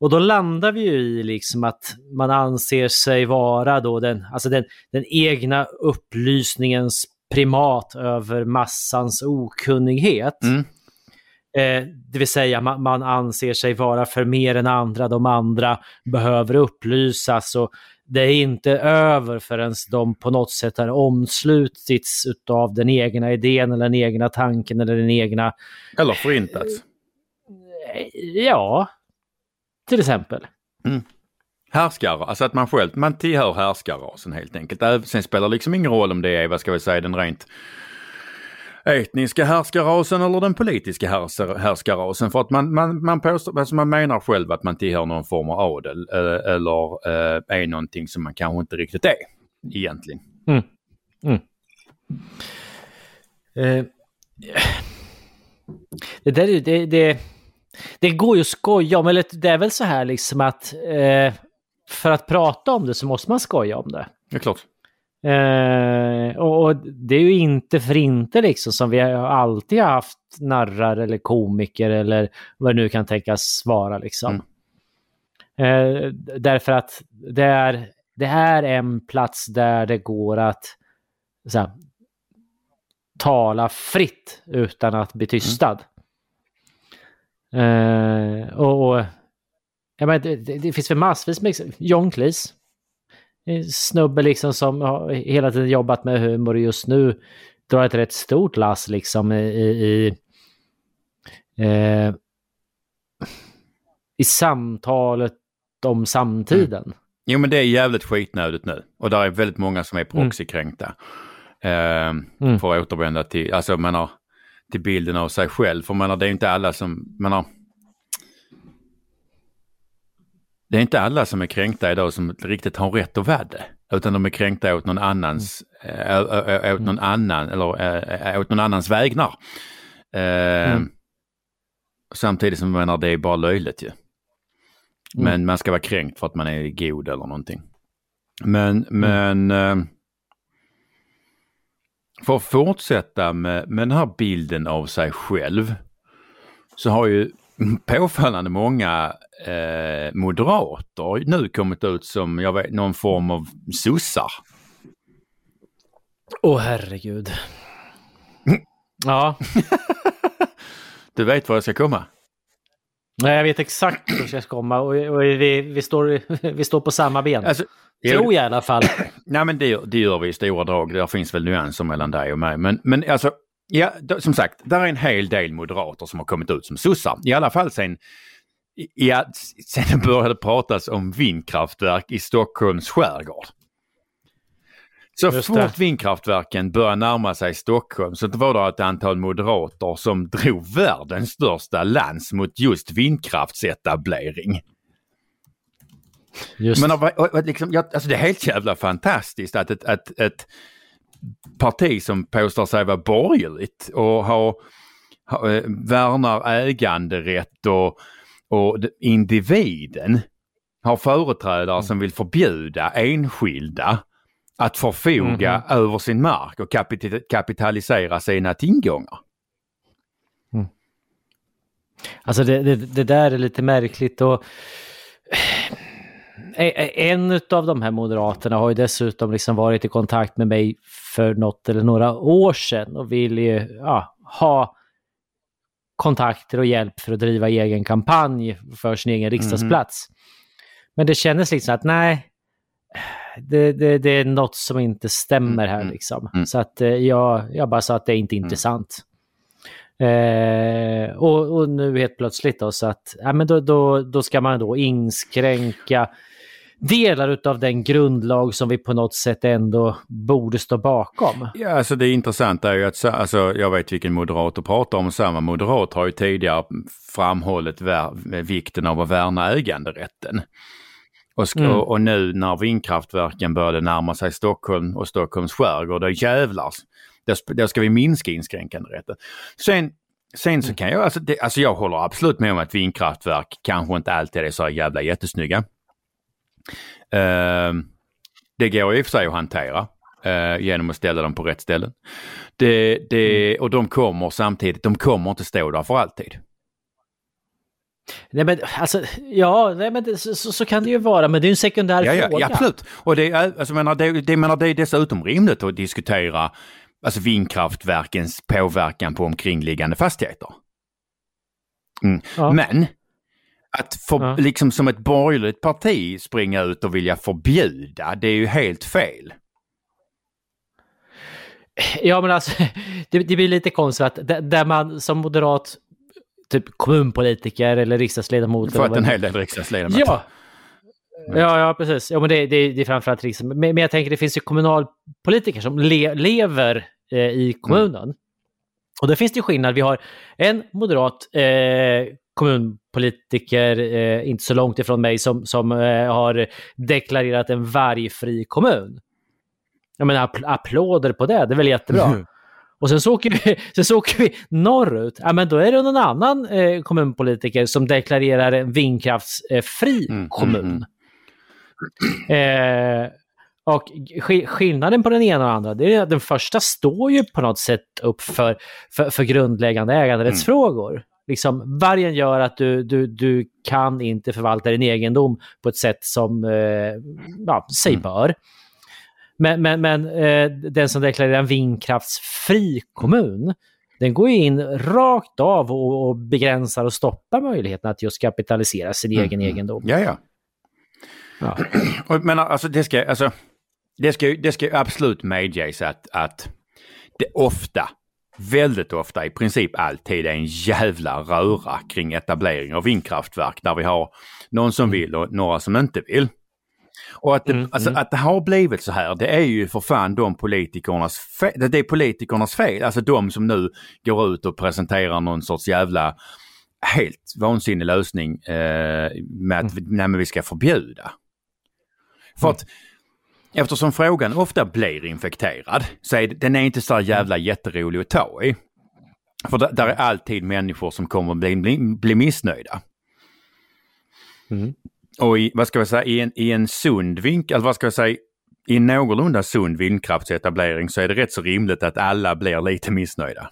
[0.00, 4.48] Och då landar vi ju i liksom att man anser sig vara då den, alltså
[4.48, 10.38] den, den egna upplysningens primat över massans okunnighet.
[10.42, 10.64] Mm.
[11.58, 15.78] Eh, det vill säga man, man anser sig vara för mer än andra, de andra
[16.04, 17.70] behöver upplysas och
[18.08, 23.72] det är inte över förrän de på något sätt har omslutits av den egna idén
[23.72, 25.52] eller den egna tanken eller den egna,
[25.98, 26.82] Eller förintats.
[27.94, 28.06] eh,
[28.44, 28.88] ja,
[29.88, 30.46] till exempel.
[31.76, 35.08] Härskare, alltså att man själv, man tillhör härskarrasen helt enkelt.
[35.08, 37.46] Sen spelar det liksom ingen roll om det är, vad ska vi säga, den rent
[38.84, 41.08] etniska härskarrasen eller den politiska
[41.58, 42.30] härskarrasen.
[42.30, 45.50] För att man, man, man, påstår, alltså man menar själv att man tillhör någon form
[45.50, 49.14] av adel eh, eller eh, är någonting som man kanske inte riktigt är
[49.74, 50.20] egentligen.
[50.46, 50.62] Mm.
[51.22, 51.40] Mm.
[53.54, 53.84] Eh,
[56.22, 57.18] det där är det, det,
[57.98, 61.34] det går ju att skoja om, eller det är väl så här liksom att eh,
[61.88, 64.08] för att prata om det så måste man skoja om det.
[64.30, 64.60] Det är klart.
[65.26, 70.18] Eh, och, och det är ju inte för inte liksom som vi har alltid haft
[70.40, 74.42] narrar eller komiker eller vad det nu kan tänkas vara liksom.
[75.58, 80.64] Eh, därför att det är, det är en plats där det går att
[81.54, 81.70] här,
[83.18, 85.78] tala fritt utan att bli tystad.
[87.52, 89.04] Eh, och, och
[89.98, 92.52] jag menar, det, det, finns väl massvis med John Cleese.
[93.44, 97.20] En Snubbe liksom som har hela tiden jobbat med humor och just nu
[97.70, 100.16] drar ett rätt stort lass liksom i, i, i,
[101.64, 102.14] eh,
[104.18, 105.34] i samtalet
[105.86, 106.92] om samtiden.
[107.26, 110.94] Jo men det är jävligt skitnödigt nu och där är väldigt många som är proxykränkta.
[111.60, 112.58] Eh, Mm.
[112.58, 114.10] För att återvända till, alltså jag menar,
[114.72, 115.82] till bilden av sig själv.
[115.82, 117.44] För jag menar, det är inte alla som, jag menar,
[120.68, 123.64] det är inte alla som är kränkta idag som riktigt har rätt att vara det.
[123.92, 127.80] Utan de är kränkta åt någon annans, äh, äh, åt någon annan, eller
[128.34, 129.34] äh, åt någon annans vägnar.
[130.14, 130.90] Eh, Mm.
[132.14, 133.90] Samtidigt som jag menar det är bara löjligt ju.
[135.14, 137.62] Men man ska vara kränkt för att man är god eller någonting.
[138.44, 139.76] Men, men eh,
[142.26, 145.74] för att fortsätta med, med den här bilden av sig själv
[146.76, 147.30] så har ju
[147.86, 149.12] påfallande många
[149.46, 154.32] eh, moderater nu kommit ut som jag vet, någon form av sossar.
[156.42, 157.30] Åh herregud.
[159.04, 159.34] Ja,
[161.16, 162.04] Du vet var jag ska komma?
[163.22, 166.20] nej, jag vet exakt hur jag ska komma och, och vi, vi, står,
[166.52, 167.44] vi står på samma ben.
[167.44, 167.64] Alltså,
[168.08, 168.82] Tror jag i alla fall.
[169.26, 170.92] Nej men det, det gör vi i stora drag.
[170.92, 172.56] Där finns väl nyanser mellan dig och mig.
[172.56, 173.30] Men, men alltså,
[173.66, 176.76] ja, då, som sagt, där är en hel del moderater som har kommit ut som
[176.76, 177.18] sossar.
[177.24, 177.98] I alla fall sen,
[178.94, 179.26] ja,
[179.66, 183.46] sen det började pratas om vindkraftverk i Stockholms skärgård.
[185.20, 185.78] Så Just fort det.
[185.78, 191.30] vindkraftverken började närma sig Stockholm så det var det ett antal moderater som drog världens
[191.30, 194.60] största lans mot just vindkraftsetablering.
[196.56, 196.80] Just.
[196.80, 196.90] Men
[197.44, 200.46] liksom, alltså det är helt jävla fantastiskt att ett, ett, ett
[201.58, 204.54] parti som påstår sig vara borgerligt och har,
[205.24, 207.98] har, eh, värnar äganderätt och,
[208.48, 210.20] och individen
[210.82, 213.98] har företrädare som vill förbjuda enskilda
[214.58, 219.18] att förfoga över sin mark och kapita- kapitalisera sina tillgångar.
[222.22, 224.44] Alltså det, det, det där är lite märkligt och
[226.56, 230.76] en av de här moderaterna har ju dessutom liksom varit i kontakt med mig
[231.14, 234.76] för något eller några år sedan och vill ju ja, ha
[235.96, 240.06] kontakter och hjälp för att driva egen kampanj för sin egen riksdagsplats.
[240.96, 242.26] Men det kändes liksom att nej,
[243.36, 246.30] det, det, det är något som inte stämmer här Mm, liksom.
[246.34, 246.46] mm.
[246.46, 248.98] Så att eh, jag, jag bara sa att det är inte intressant.
[250.00, 254.40] Eh, och, och nu helt plötsligt då så att ja, men då, då, då ska
[254.40, 256.08] man då inskränka
[256.78, 261.48] delar av den grundlag som vi på något sätt ändå borde stå bakom.
[261.54, 265.10] Ja, alltså det intressanta är ju att, alltså, jag vet vilken moderat du pratar om,
[265.12, 266.64] samma moderat har ju tidigare
[267.14, 267.80] framhållit
[268.44, 270.40] vikten av att värna äganderätten.
[271.36, 271.70] Och, Mm.
[271.72, 276.70] och nu när vindkraftverken började närma sig Stockholm och Stockholms skärgård, då jävlar,
[277.26, 279.16] då, då ska vi minska inskränkanderätten.
[279.64, 279.92] Sen,
[280.34, 283.96] sen så kan jag, alltså, det, alltså jag håller absolut med om att vindkraftverk kanske
[283.96, 285.64] inte alltid är så jävla jättesnygga.
[287.12, 287.84] Ehm,
[288.58, 289.88] det går i och för sig att hantera
[290.24, 291.92] eh, genom att ställa dem på rätt ställen.
[292.56, 296.38] Det, det, och de kommer samtidigt, de kommer inte stå där för alltid.
[298.30, 301.50] Nej men alltså, ja, nej, men så, så kan det ju vara, men det är
[301.50, 302.40] en sekundär Ja, ja, fråga.
[302.40, 302.84] ja, absolut.
[302.88, 306.50] Och det, är, alltså, menar, det, det, menar, det är dessutom rimligt att diskutera
[307.06, 310.48] alltså, vindkraftverkens påverkan på omkringliggande fastigheter.
[312.04, 312.20] Mm.
[312.36, 312.52] Ja.
[312.52, 312.86] Men
[313.78, 314.36] att för, Ja.
[314.36, 319.34] liksom som ett borgerligt parti springa ut och vilja förbjuda, det är ju helt fel.
[322.02, 322.52] Ja, men alltså,
[323.10, 324.18] det, det blir lite konstigt att
[324.50, 325.76] där, man som moderat
[326.50, 328.72] typ kommunpolitiker eller riksdagsledamot...
[328.72, 330.04] För att en hel del riksdagsledamöter.
[330.06, 330.22] Ja!
[331.34, 332.10] Ja, ja, precis.
[332.10, 333.48] Ja, men det, det, det är framförallt riksdagen.
[333.48, 338.14] Men, men jag tänker det finns ju kommunalpolitiker som le, lever i kommunen.
[339.02, 339.74] Och då finns det skillnad.
[339.74, 339.98] Vi har
[340.36, 347.50] en moderat eh, kommunpolitiker, eh, inte så långt ifrån mig, som, som eh, har deklarerat
[347.50, 349.00] en vargfri kommun.
[349.98, 352.02] Jag menar, app- applåder på det, det är väl jättebra.
[352.80, 355.18] Och sen så åker vi, sen så åker vi norrut.
[355.22, 360.64] Ja, men då är det någon annan eh, kommunpolitiker som deklarerar en vindkraftsfri Mm, kommun.
[360.66, 360.84] mm,
[362.28, 363.10] Eh,
[363.66, 367.10] och sk- skillnaden på den ena och den andra, det är att den första står
[367.10, 368.56] ju på något sätt upp för,
[368.92, 371.02] för, för grundläggande äganderättsfrågor.
[371.26, 375.98] Liksom, vargen gör att du, du, du kan inte förvalta din egendom på ett sätt
[376.00, 376.50] som eh,
[377.46, 378.02] ja, sig Mm.
[378.02, 378.34] bör.
[379.38, 383.54] Men, men, men eh, den som deklarerar en vindkraftsfri kommun,
[384.00, 389.12] den går in rakt av och, och begränsar och stoppar möjligheten att just kapitalisera sin
[389.12, 389.46] egen mm.
[389.46, 389.82] egendom.
[389.86, 390.18] Ja, ja.
[391.40, 391.58] Ja.
[392.22, 393.30] Men alltså det ska, alltså,
[393.98, 396.48] det ska, det ska absolut medges att, att
[397.18, 397.88] det ofta,
[398.38, 403.82] väldigt ofta, i princip alltid är en jävla röra kring etablering av vindkraftverk där vi
[403.82, 404.08] har
[404.50, 406.28] någon som vill och några som inte vill.
[407.12, 408.02] Och att det, Mm, alltså, mm.
[408.02, 411.52] att det har blivit så här, det är ju för fan de politikernas fel.
[411.70, 413.70] Det är politikernas fel, alltså de som nu
[414.04, 416.16] går ut och presenterar någon sorts jävla
[416.80, 421.12] helt vansinnig lösning eh, med att vi, nej, men vi ska förbjuda.
[422.40, 422.64] För att
[423.56, 428.42] eftersom frågan ofta blir infekterad så är den är inte så jävla jätterolig att ta
[428.42, 428.54] i.
[429.50, 432.80] För där, där är alltid människor som kommer bli, bli, bli missnöjda.
[434.50, 434.74] Mm.
[435.20, 437.86] och i, vad ska jag säga, i en, i en sund vinkel, alltså vad ska
[437.86, 438.16] jag säga,
[438.66, 442.90] i en någorlunda sund vindkraftsetablering så är det rätt så rimligt att alla blir lite
[442.90, 443.50] missnöjda.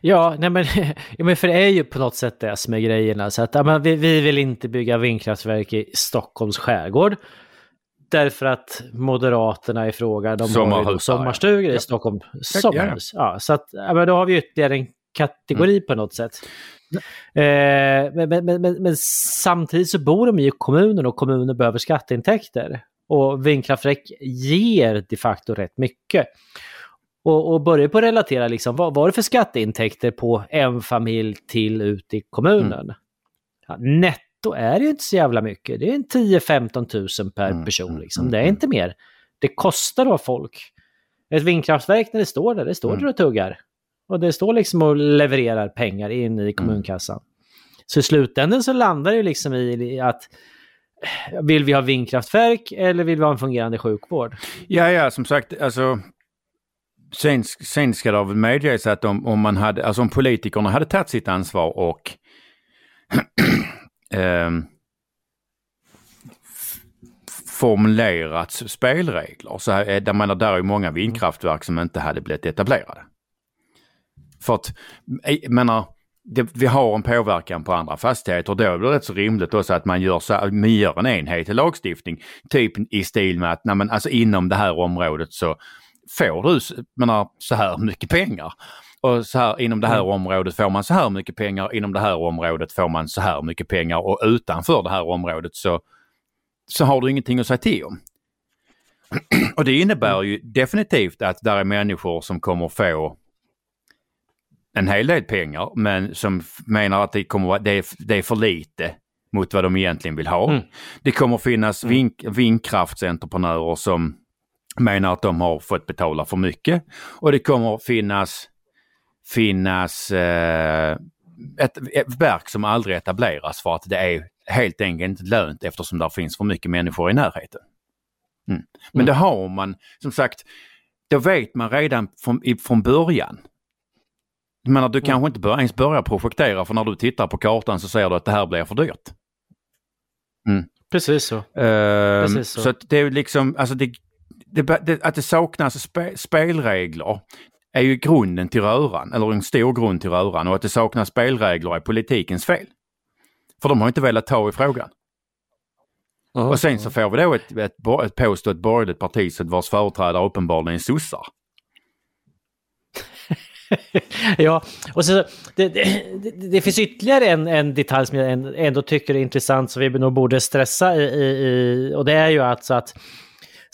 [0.00, 0.64] Ja, nej men,
[1.18, 3.30] ja, men för det är ju på något sätt det som är grejerna.
[3.30, 7.16] Så att, ja, men vi, vi vill inte bygga vindkraftverk i Stockholms skärgård.
[8.14, 11.74] Därför att Moderaterna i fråga, de har ju sommarstugor ja.
[11.74, 12.20] i Stockholm.
[12.42, 13.10] Sommarhus.
[13.14, 15.86] Ja, så att, men då har vi ytterligare en kategori mm.
[15.86, 16.32] på något sätt.
[17.34, 17.42] Eh,
[18.14, 18.96] men, men, men, men,
[19.42, 22.84] samtidigt så bor de i kommunen och kommunen behöver skatteintäkter.
[23.08, 26.26] Och vindkraftverk ger de facto rätt mycket.
[27.24, 31.36] Och, och börja på att relatera, liksom, vad var det för skatteintäkter på en familj
[31.48, 32.80] till ut i kommunen?
[32.80, 32.94] Mm.
[33.68, 33.76] Ja,
[34.44, 35.80] netto är det ju inte så jävla mycket.
[35.80, 37.64] Det är 10-15 000 per mm.
[37.64, 37.90] person.
[37.90, 38.22] Mm, liksom.
[38.22, 38.54] Mm, det är mm.
[38.54, 38.94] inte mer.
[39.40, 40.70] Det kostar då folk.
[41.30, 43.58] Ett vindkraftverk när det står där, det står där och tuggar.
[44.08, 47.20] Och det står liksom och levererar pengar in i kommunkassan.
[47.86, 50.22] Så i slutändan så landar det liksom i att
[51.42, 54.36] vill vi ha vindkraftverk eller vill vi ha en fungerande sjukvård?
[54.68, 55.98] Ja, ja, som sagt, alltså
[57.16, 60.84] Sen, sen ska det väl medges att om, om, man hade, alltså om politikerna hade
[60.84, 62.16] tagit sitt ansvar och
[64.14, 64.50] eh,
[67.60, 69.58] formulerats spelregler.
[69.58, 73.00] Så här, eh, där, menar, där är många vindkraftverk som inte hade blivit etablerade.
[74.42, 74.74] För att,
[75.24, 75.84] eh, jag menar,
[76.24, 78.50] det, vi har en påverkan på andra fastigheter.
[78.52, 81.06] och Då är det rätt så rimligt också att man gör, så, man gör en
[81.06, 82.22] enhetlig lagstiftning.
[82.50, 85.56] Typ i stil med att nej, men, alltså inom det här området så
[86.18, 86.60] får du
[86.96, 88.52] menar, så här mycket pengar.
[89.04, 90.10] Och så här, inom det här mm.
[90.10, 93.42] området får man så här mycket pengar, inom det här området får man så här
[93.42, 95.80] mycket pengar och utanför det här området så,
[96.66, 98.00] så har du ingenting att säga till om.
[99.56, 103.16] Och det innebär ju definitivt att där är människor som kommer få
[104.76, 108.36] en hel del pengar men som menar att det, kommer, det, är, det är för
[108.36, 108.94] lite
[109.32, 110.50] mot vad de egentligen vill ha.
[110.50, 110.62] Mm.
[111.02, 111.94] Det kommer finnas mm.
[111.94, 114.16] vink, vindkraftsentreprenörer som
[114.80, 116.84] menar att de har fått betala för mycket
[117.20, 118.48] och det kommer finnas,
[119.28, 120.98] finnas eh,
[121.58, 125.98] ett, ett verk som aldrig etableras för att det är helt enkelt inte lönt eftersom
[125.98, 127.60] det finns för mycket människor i närheten.
[128.48, 128.62] Mm.
[128.92, 129.06] Men mm.
[129.06, 130.44] det har man, som sagt,
[131.10, 133.38] då vet man redan från, från början.
[134.62, 135.06] Jag menar, du mm.
[135.06, 138.16] kanske inte bör, ens börjar projektera för när du tittar på kartan så ser du
[138.16, 139.12] att det här blir för dyrt.
[140.48, 140.64] Mm.
[140.90, 141.36] Precis så.
[141.36, 141.42] Uh,
[142.26, 142.60] Precis så.
[142.60, 143.92] så det är liksom, alltså det,
[144.46, 147.20] det, det, att det saknas spe, spelregler
[147.74, 151.08] är ju grunden till röran, eller en stor grund till röran och att det saknas
[151.08, 152.66] spelregler är politikens fel.
[153.62, 154.88] För de har inte velat ta i frågan.
[156.34, 160.26] Oh, och sen så får vi då ett, ett, ett påstått borgerligt parti vars företrädare
[160.26, 161.26] uppenbarligen är sossar.
[164.38, 164.62] ja,
[164.94, 169.18] och så, det, det, det, finns ytterligare en, en detalj som jag ändå tycker är
[169.18, 172.94] intressant som vi nog borde stressa i, i och det är ju alltså att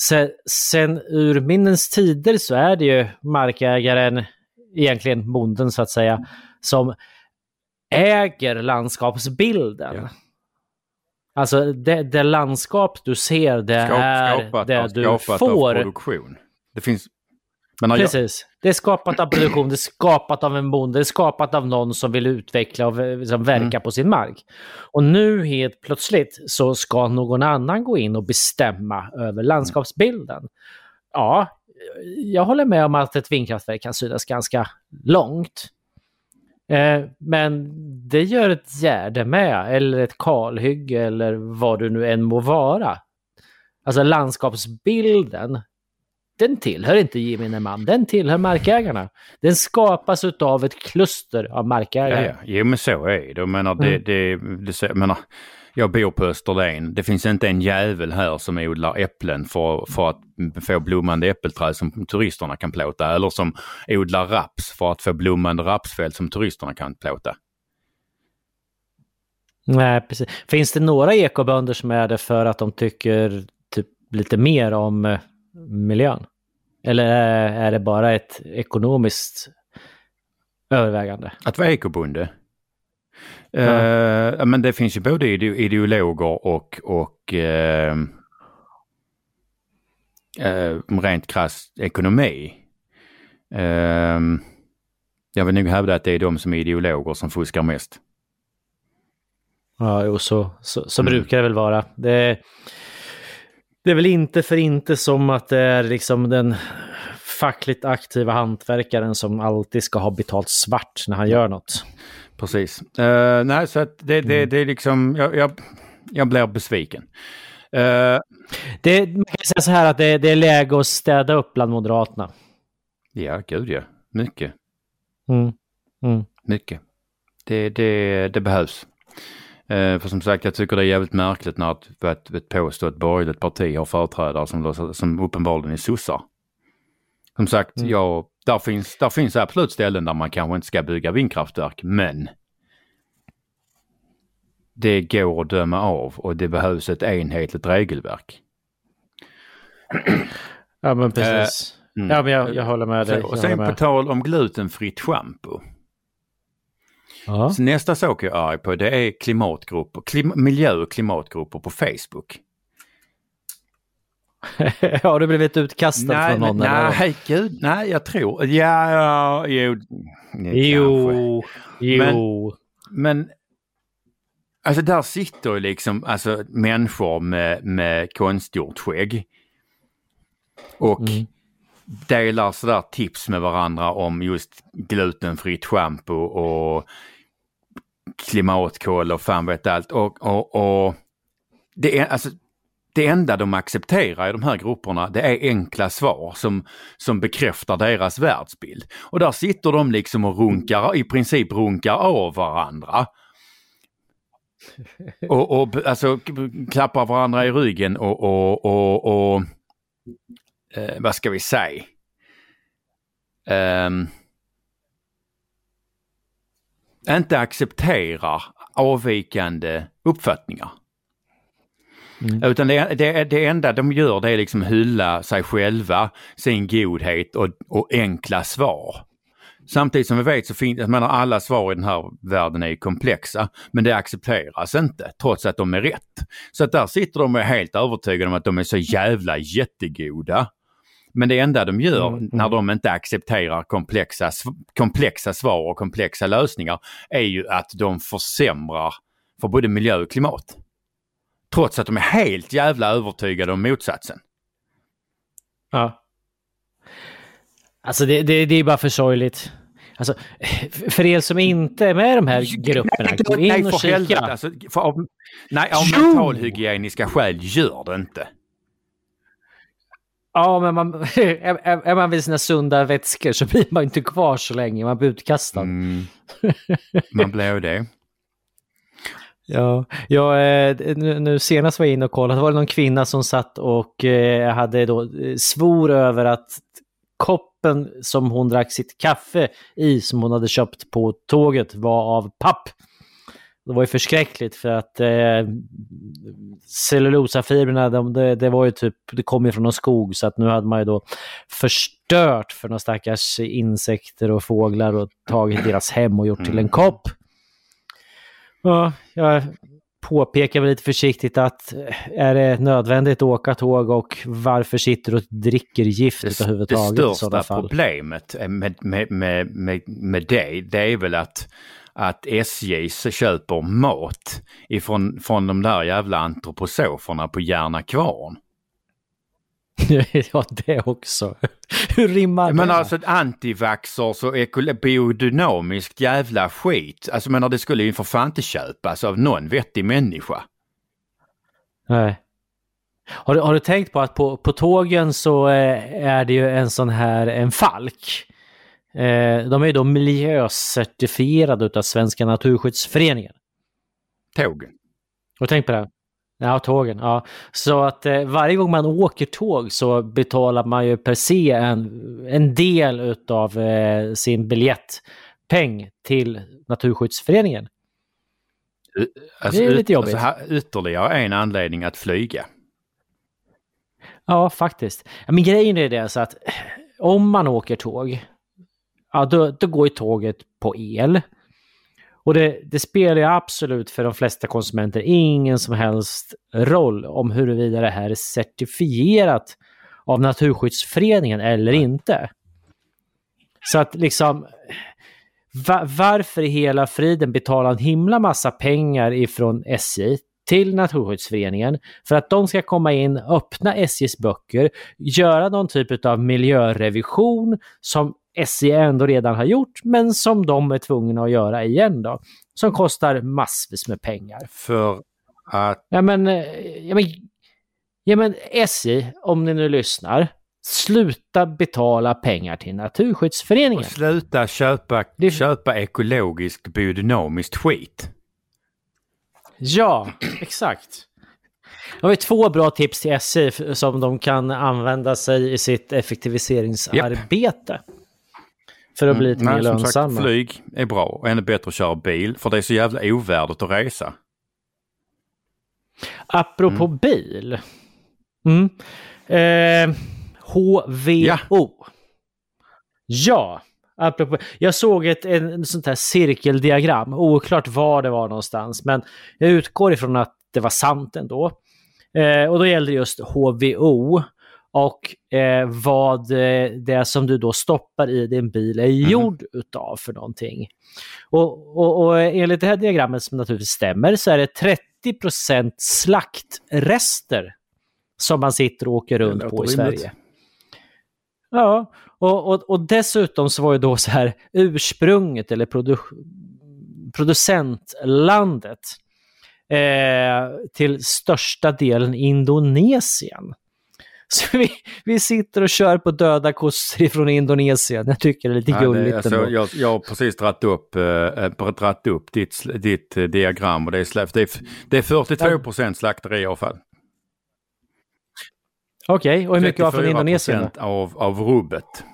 [0.02, 4.24] Sen, sen urminnens tider så är det ju markägaren,
[4.76, 6.26] egentligen bonden så att säga,
[6.60, 6.94] som
[7.90, 9.96] äger landskapsbilden.
[9.96, 10.08] Ja.
[11.34, 15.70] Alltså det, det, landskap du ser, det Skap, är det du får.
[15.70, 16.36] Av produktion.
[16.74, 17.06] Det finns
[17.80, 18.46] men Precis.
[18.62, 21.66] Det är skapat av produktion, det är skapat av en bonde, det är skapat av
[21.66, 23.80] någon som vill utveckla och liksom verka mm.
[23.80, 24.44] på sin mark.
[24.92, 30.48] Och nu helt plötsligt så ska någon annan gå in och bestämma över landskapsbilden.
[31.12, 31.46] Ja,
[32.16, 34.66] jag håller med om att ett vindkraftverk kan synas ganska
[35.04, 35.66] långt.
[36.68, 37.68] Eh, men
[38.08, 42.98] det gör ett gärde med, eller ett kalhygge eller vad du nu än må vara.
[43.84, 45.60] Alltså landskapsbilden,
[46.40, 49.08] den tillhör inte gemene man, den tillhör markägarna.
[49.42, 52.24] Den skapas av ett kluster av markägare.
[52.24, 52.42] Ja, ja.
[52.44, 53.40] Jo, men så är det.
[53.40, 54.02] Jag menar, det, mm.
[54.04, 55.18] det, det, det menar,
[55.74, 56.94] jag bor på Österlen.
[56.94, 60.20] Det finns inte en jävel här som odlar äpplen för, för att
[60.66, 63.14] få blommande äppelträd som turisterna kan plåta.
[63.14, 63.54] Eller som
[63.88, 67.36] odlar raps för att få blommande rapsfält som turisterna kan plåta.
[69.66, 70.28] Nej, precis.
[70.48, 75.04] Finns det några ekobönder som är det för att de tycker typ lite mer om
[75.04, 75.18] eh,
[75.68, 76.26] miljön?
[76.82, 77.06] Eller
[77.52, 79.48] är det bara ett ekonomiskt
[80.70, 81.32] övervägande?
[81.44, 82.28] Att vara ekobonde?
[83.50, 84.32] Ja.
[84.32, 87.94] Uh, men det finns ju både ideologer och, och uh,
[90.46, 92.56] uh, rent krasst ekonomi.
[95.34, 98.00] Jag vill nog hävda att det är de som är ideologer som fuskar mest.
[99.78, 101.12] Ja, jo, så, så, så mm.
[101.12, 101.84] brukar det väl vara.
[101.94, 102.38] Det,
[103.84, 106.54] det är väl inte för inte som att det är liksom den
[107.40, 111.84] fackligt aktiva hantverkaren som alltid ska ha betalt svart när han gör något.
[112.36, 112.82] Precis.
[112.98, 115.60] Uh, nej, så att det, det, det är liksom, jag, jag,
[116.10, 117.02] jag blir besviken.
[117.76, 118.18] Uh,
[118.80, 121.70] det, man kan säga så här att det, det, är läge att städa upp bland
[121.70, 122.30] Moderaterna.
[123.12, 123.80] Ja, gud ja.
[124.12, 124.52] Mycket.
[125.28, 125.52] Mm.
[126.04, 126.24] Mm.
[126.42, 126.80] Mycket.
[127.44, 128.86] Det, det, det behövs.
[129.70, 132.96] Uh, för som sagt, jag tycker det är jävligt märkligt när ett, ett, ett påstått
[132.96, 136.22] borgerligt parti har företrädare som, som uppenbarligen är sossar.
[137.36, 137.90] Som sagt, mm.
[137.90, 142.28] ja, där, finns, där finns absolut ställen där man kanske inte ska bygga vindkraftverk, men
[144.74, 148.40] det går att döma av och det behövs ett enhetligt regelverk.
[150.80, 151.78] Ja men precis.
[151.98, 152.16] Uh, mm.
[152.16, 153.22] Ja men jag, jag håller med dig.
[153.22, 155.60] och sen på tal om glutenfritt schampo.
[157.26, 157.50] Ja.
[157.50, 161.70] Så nästa sak jag är arg på det är klimatgrupper, klim, miljö och klimatgrupper på
[161.70, 162.38] Facebook.
[165.02, 166.56] Har du blivit utkastad nej, från någon?
[166.56, 169.76] Nej, nej, gud, nej, jag tror, ja, ja jo,
[170.34, 171.42] jo,
[171.80, 172.52] jo.
[172.90, 173.30] Men, men
[174.62, 179.24] Alltså där sitter ju liksom alltså, människor med, med konstgjort skägg.
[180.78, 181.26] Och mm
[182.08, 186.84] delar sådär tips med varandra om just glutenfritt schampo och
[188.26, 189.92] klimatkol och fan vet allt.
[189.92, 190.94] Och, och, och
[191.74, 192.28] det, är, alltså,
[192.94, 196.64] det enda de accepterar i de här grupperna det är enkla svar som,
[196.96, 198.84] som bekräftar deras världsbild.
[199.00, 203.06] Och där sitter de liksom och runkar, i princip runkar av varandra
[205.28, 206.18] och, och alltså
[206.70, 209.42] klappar varandra i ryggen och, och, och, och
[210.74, 211.84] eh, vad ska vi säga?
[213.86, 214.08] Um,
[217.08, 218.42] inte accepterar
[218.74, 220.70] avvikande uppfattningar.
[222.22, 222.42] Mm.
[222.42, 227.36] Utan det, det, det enda de gör det är liksom hylla sig själva, sin godhet
[227.36, 229.06] och, och enkla svar.
[229.68, 232.76] Samtidigt som vi vet så finns, jag menar alla svar i den här världen är
[232.76, 236.26] komplexa, men det accepteras inte trots att de är rätt.
[236.52, 239.38] Så att där sitter de och är helt övertygade om att de är så jävla
[239.38, 240.46] jättegoda.
[241.12, 242.30] Men det enda de gör mm, mm.
[242.32, 244.30] när de inte accepterar komplexa,
[244.78, 246.78] komplexa svar och komplexa lösningar
[247.10, 248.94] är ju att de försämrar
[249.40, 250.56] för både miljö och klimat.
[251.54, 254.18] Trots att de är helt jävla övertygade om motsatsen.
[255.70, 256.02] Ja.
[257.82, 259.52] Alltså det, det, det är bara för sorgligt.
[259.96, 260.14] Alltså,
[260.90, 264.18] för er som inte är med i de här grupperna, gå in nej, och kika.
[264.18, 265.06] Alltså, för av,
[265.50, 268.28] nej, av mentalhygieniska skäl, gör det inte.
[270.32, 274.36] Ja, men man, är, är man vid sina sunda vätskor så blir man inte kvar
[274.36, 275.60] så länge, man blir utkastad.
[275.60, 276.04] Mm,
[277.14, 277.86] man blir det.
[279.52, 280.34] Ja, ja
[280.78, 284.04] nu, nu senast var jag inne och kollade, det var någon kvinna som satt och
[284.04, 286.48] eh, hade då eh, svor över att
[287.16, 292.30] koppen som hon drack sitt kaffe i, som hon hade köpt på tåget, var av
[292.38, 292.68] papp.
[293.70, 295.08] Det var ju förskräckligt för att eh,
[296.66, 300.38] cellulosafibrerna, de, det, det, var ju typ, det kom ju från någon skog så att
[300.38, 301.02] nu hade man ju då
[301.48, 306.68] förstört för några stackars insekter och fåglar och tagit deras hem och gjort till en
[306.68, 307.08] kopp.
[308.62, 309.42] Ja, jag
[310.00, 315.18] påpekar lite försiktigt att eh, är det nödvändigt att åka tåg och varför sitter du
[315.18, 316.96] och dricker gift det, överhuvudtaget?
[316.96, 321.48] Det största problemet med, med, med, med, med det, det är väl att
[321.92, 328.36] att SJ köper mat ifrån från de där jävla antroposoferna på Järna kvarn.
[330.32, 331.34] ja, det också.
[331.96, 332.54] Hur rimmar det?
[332.54, 334.34] Men alltså antivaxxers och
[334.82, 337.08] biodynamiskt jävla skit.
[337.12, 340.42] Alltså menar det skulle ju för fan inte köpas av någon vettig människa.
[341.88, 342.20] Nej.
[343.10, 346.50] Har du, har du tänkt på att på, på tågen så eh, är det ju
[346.50, 348.26] en sån här, en falk.
[348.94, 353.32] Eh, de är ju då miljöcertifierade av Svenska Naturskyddsföreningen.
[354.36, 354.70] Tågen?
[355.38, 355.90] Har du tänkt på det?
[356.38, 356.98] Ja, tågen.
[356.98, 357.26] Ja.
[357.52, 362.26] Så att eh, varje gång man åker tåg så betalar man ju per se en,
[362.26, 367.68] en del utav eh, sin biljettpeng till Naturskyddsföreningen.
[369.40, 370.14] Alltså, det är lite jobbigt.
[370.14, 372.46] Alltså, ytterligare en anledning att flyga.
[374.26, 375.08] Ja, faktiskt.
[375.28, 376.34] Men grejen är det så att
[376.98, 378.24] om man åker tåg,
[379.12, 381.20] ja, då, då går ju tåget på el.
[382.24, 387.30] Och det, det, spelar ju absolut för de flesta konsumenter ingen som helst roll om
[387.30, 389.56] huruvida det här är certifierat
[390.04, 392.30] av Naturskyddsföreningen eller inte.
[393.64, 394.46] Så att liksom,
[395.66, 402.14] va, varför i hela friden betala en himla massa pengar ifrån SJ till Naturskyddsföreningen för
[402.14, 408.70] att de ska komma in, öppna SJs böcker, göra någon typ av miljörevision som SJ
[408.70, 412.20] ändå redan har gjort, men som de är tvungna att göra igen då.
[412.54, 414.38] Som kostar massvis med pengar.
[414.50, 415.02] För
[415.52, 415.86] att...
[415.88, 416.44] Ja men, eh,
[416.88, 417.04] ja men,
[418.04, 420.28] ja men SJ, om ni nu lyssnar,
[420.66, 423.78] sluta betala pengar till Naturskyddsföreningen.
[423.78, 428.10] Och sluta köpa, Det- köpa ekologiskt biodynamiskt skit.
[429.58, 430.08] Ja,
[430.40, 431.06] exakt.
[432.00, 435.92] Då har två bra tips till SJ f- som de kan använda sig i sitt
[435.92, 437.80] effektiviseringsarbete.
[438.98, 440.10] För att bli lite mer lönsamma.
[440.10, 443.00] sagt, flyg är bra och ännu bättre att köra bil för det är så jävla
[443.04, 444.12] ovärdigt att resa.
[446.26, 447.58] Apropå bil.
[448.44, 448.70] Mm.
[449.26, 449.96] Eh,
[450.40, 451.70] HVO.
[453.06, 453.62] Ja.
[453.96, 454.38] apropå.
[454.58, 459.02] Jag såg ett en, en sånt här cirkeldiagram, oklart var det var någonstans, men
[459.38, 461.50] jag utgår ifrån att det var sant ändå.
[462.18, 464.22] Eh, och då gällde det just HVO
[464.72, 469.96] och eh, vad eh, det som du då stoppar i din bil är gjord utav
[469.96, 470.68] för någonting.
[471.30, 477.54] Och, och, och enligt det här diagrammet som naturligtvis stämmer så är det 30% slaktrester
[478.16, 480.00] som man sitter och åker runt på i rimligt.
[480.00, 480.12] Sverige.
[481.50, 485.96] Ja, och, och, och dessutom så var ju då så här ursprunget eller produ
[487.16, 488.78] producentlandet
[489.68, 493.54] eh, till största delen Indonesien.
[494.34, 494.70] Så vi,
[495.04, 498.06] vi sitter och kör på döda kossor från Indonesien.
[498.06, 499.50] Jag tycker det är lite Ja, gulligt alltså, ändå.
[499.50, 503.98] jag, jag har precis dratt upp, eh, dratt upp ditt, ditt eh, diagram och det
[503.98, 504.34] är, släppt.
[504.34, 504.48] det är,
[504.88, 506.78] det är 42 procent slakteriavfall.
[509.08, 510.68] Okej, och hur mycket var från 34% Indonesien?
[510.74, 510.80] då?
[510.80, 512.04] av, av rubbet.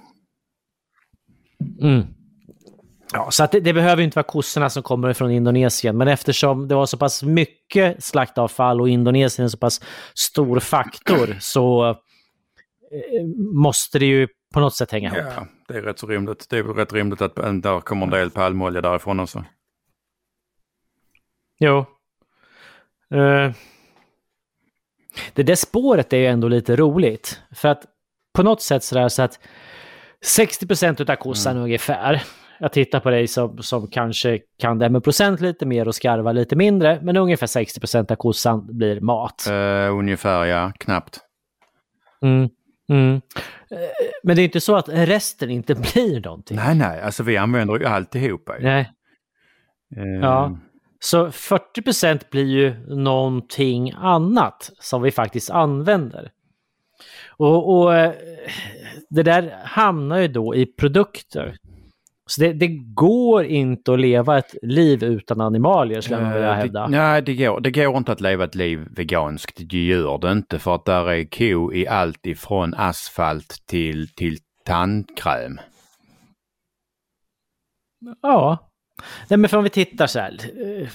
[1.82, 2.06] Mm.
[3.12, 6.68] Ja, så att det, det behöver inte vara kossorna som kommer från Indonesien, men eftersom
[6.68, 9.80] det var så pass mycket slaktavfall och Indonesien är en så pass
[10.14, 11.96] stor faktor så eh,
[13.54, 15.32] måste det ju på något sätt hänga ihop.
[15.36, 16.46] Ja, det är rätt så rimligt.
[16.50, 19.44] Det är väl rätt rimligt att eh, där kommer en del palmolja därifrån också.
[21.58, 21.78] Jo.
[23.14, 23.52] Eh,
[25.34, 27.40] det där spåret är ju ändå lite roligt.
[27.54, 27.84] För att
[28.34, 29.40] på något sätt sådär så att
[30.24, 32.22] 60 utav kossan ungefär.
[32.58, 36.32] Jag tittar på dig som, som kanske kan det med procent lite mer och skarva
[36.32, 37.00] lite mindre.
[37.02, 39.46] Men ungefär 60 av kossan blir mat.
[39.50, 41.20] Uh, ungefär, ja, knappt.
[42.22, 42.48] Mm.
[42.88, 43.14] Mm.
[43.70, 43.78] Eh,
[44.22, 46.56] Men det är inte så att resten inte blir någonting.
[46.56, 48.58] Nej, nej, alltså vi använder ju alltihopa.
[48.58, 48.64] ju.
[48.64, 48.92] Nej.
[49.96, 50.58] Eh, Ja.
[51.00, 56.30] Så 40% blir ju någonting annat som vi faktiskt använder.
[57.28, 58.12] Och, och eh,
[59.10, 61.56] det där hamnar ju då i produkter.
[62.28, 66.54] Så det, det går inte att leva ett liv utan animalier skulle jag vilja Eh,
[66.54, 66.82] hävda.
[66.82, 69.56] Det, nej, det går, det går inte att leva ett liv veganskt.
[69.70, 74.38] Det gör det inte för att där är ko i allt ifrån asfalt till, till
[74.64, 75.58] tandkräm.
[78.22, 78.70] Ja.
[79.28, 80.38] Nej, men för om vi tittar så här.
[80.82, 80.88] eh,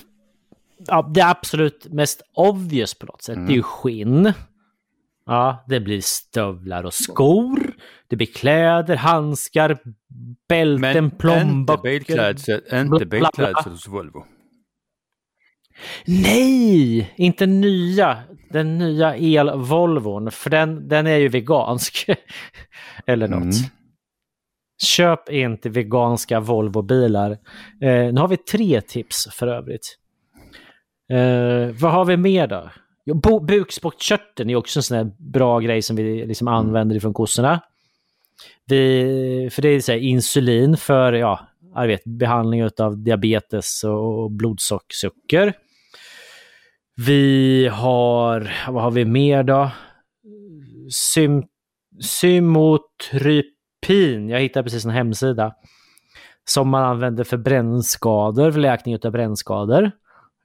[0.88, 4.34] Ja, det absolut mest obvious på något sätt, det är ju skinn.
[5.26, 7.74] Ja, det blir stövlar och skor.
[8.12, 9.78] Det blir kläder, handskar,
[10.50, 12.16] bälten, Men plånböcker.
[12.16, 14.26] Bla, inte bilklädsel hos Volvo.
[16.06, 18.18] Nej, inte nya.
[18.50, 22.06] Den nya el-Volvon, för den, den är ju vegansk.
[23.06, 23.44] Eller något.
[23.44, 23.70] Mm.
[24.84, 27.32] Köp inte veganska Volvo-bilar.
[27.82, 29.98] Eh, nu har vi tre tips för övrigt.
[31.12, 32.70] Eh, vad har vi mer då?
[33.06, 37.62] Jo, Bukspottkörteln är också en sån bra grej som vi liksom använder ifrån kossorna.
[38.66, 44.32] Vi, för det är så här, insulin för ja, jag vet, behandling av diabetes och
[44.32, 45.54] blodsockersucker.
[47.06, 49.72] Vi har, vad har vi mer då?
[51.14, 51.44] Sym,
[52.02, 53.50] symotrypin,
[54.30, 55.54] jag hittade precis en hemsida.
[56.46, 59.92] Som man använder för brännskador, för läkning av brännskador.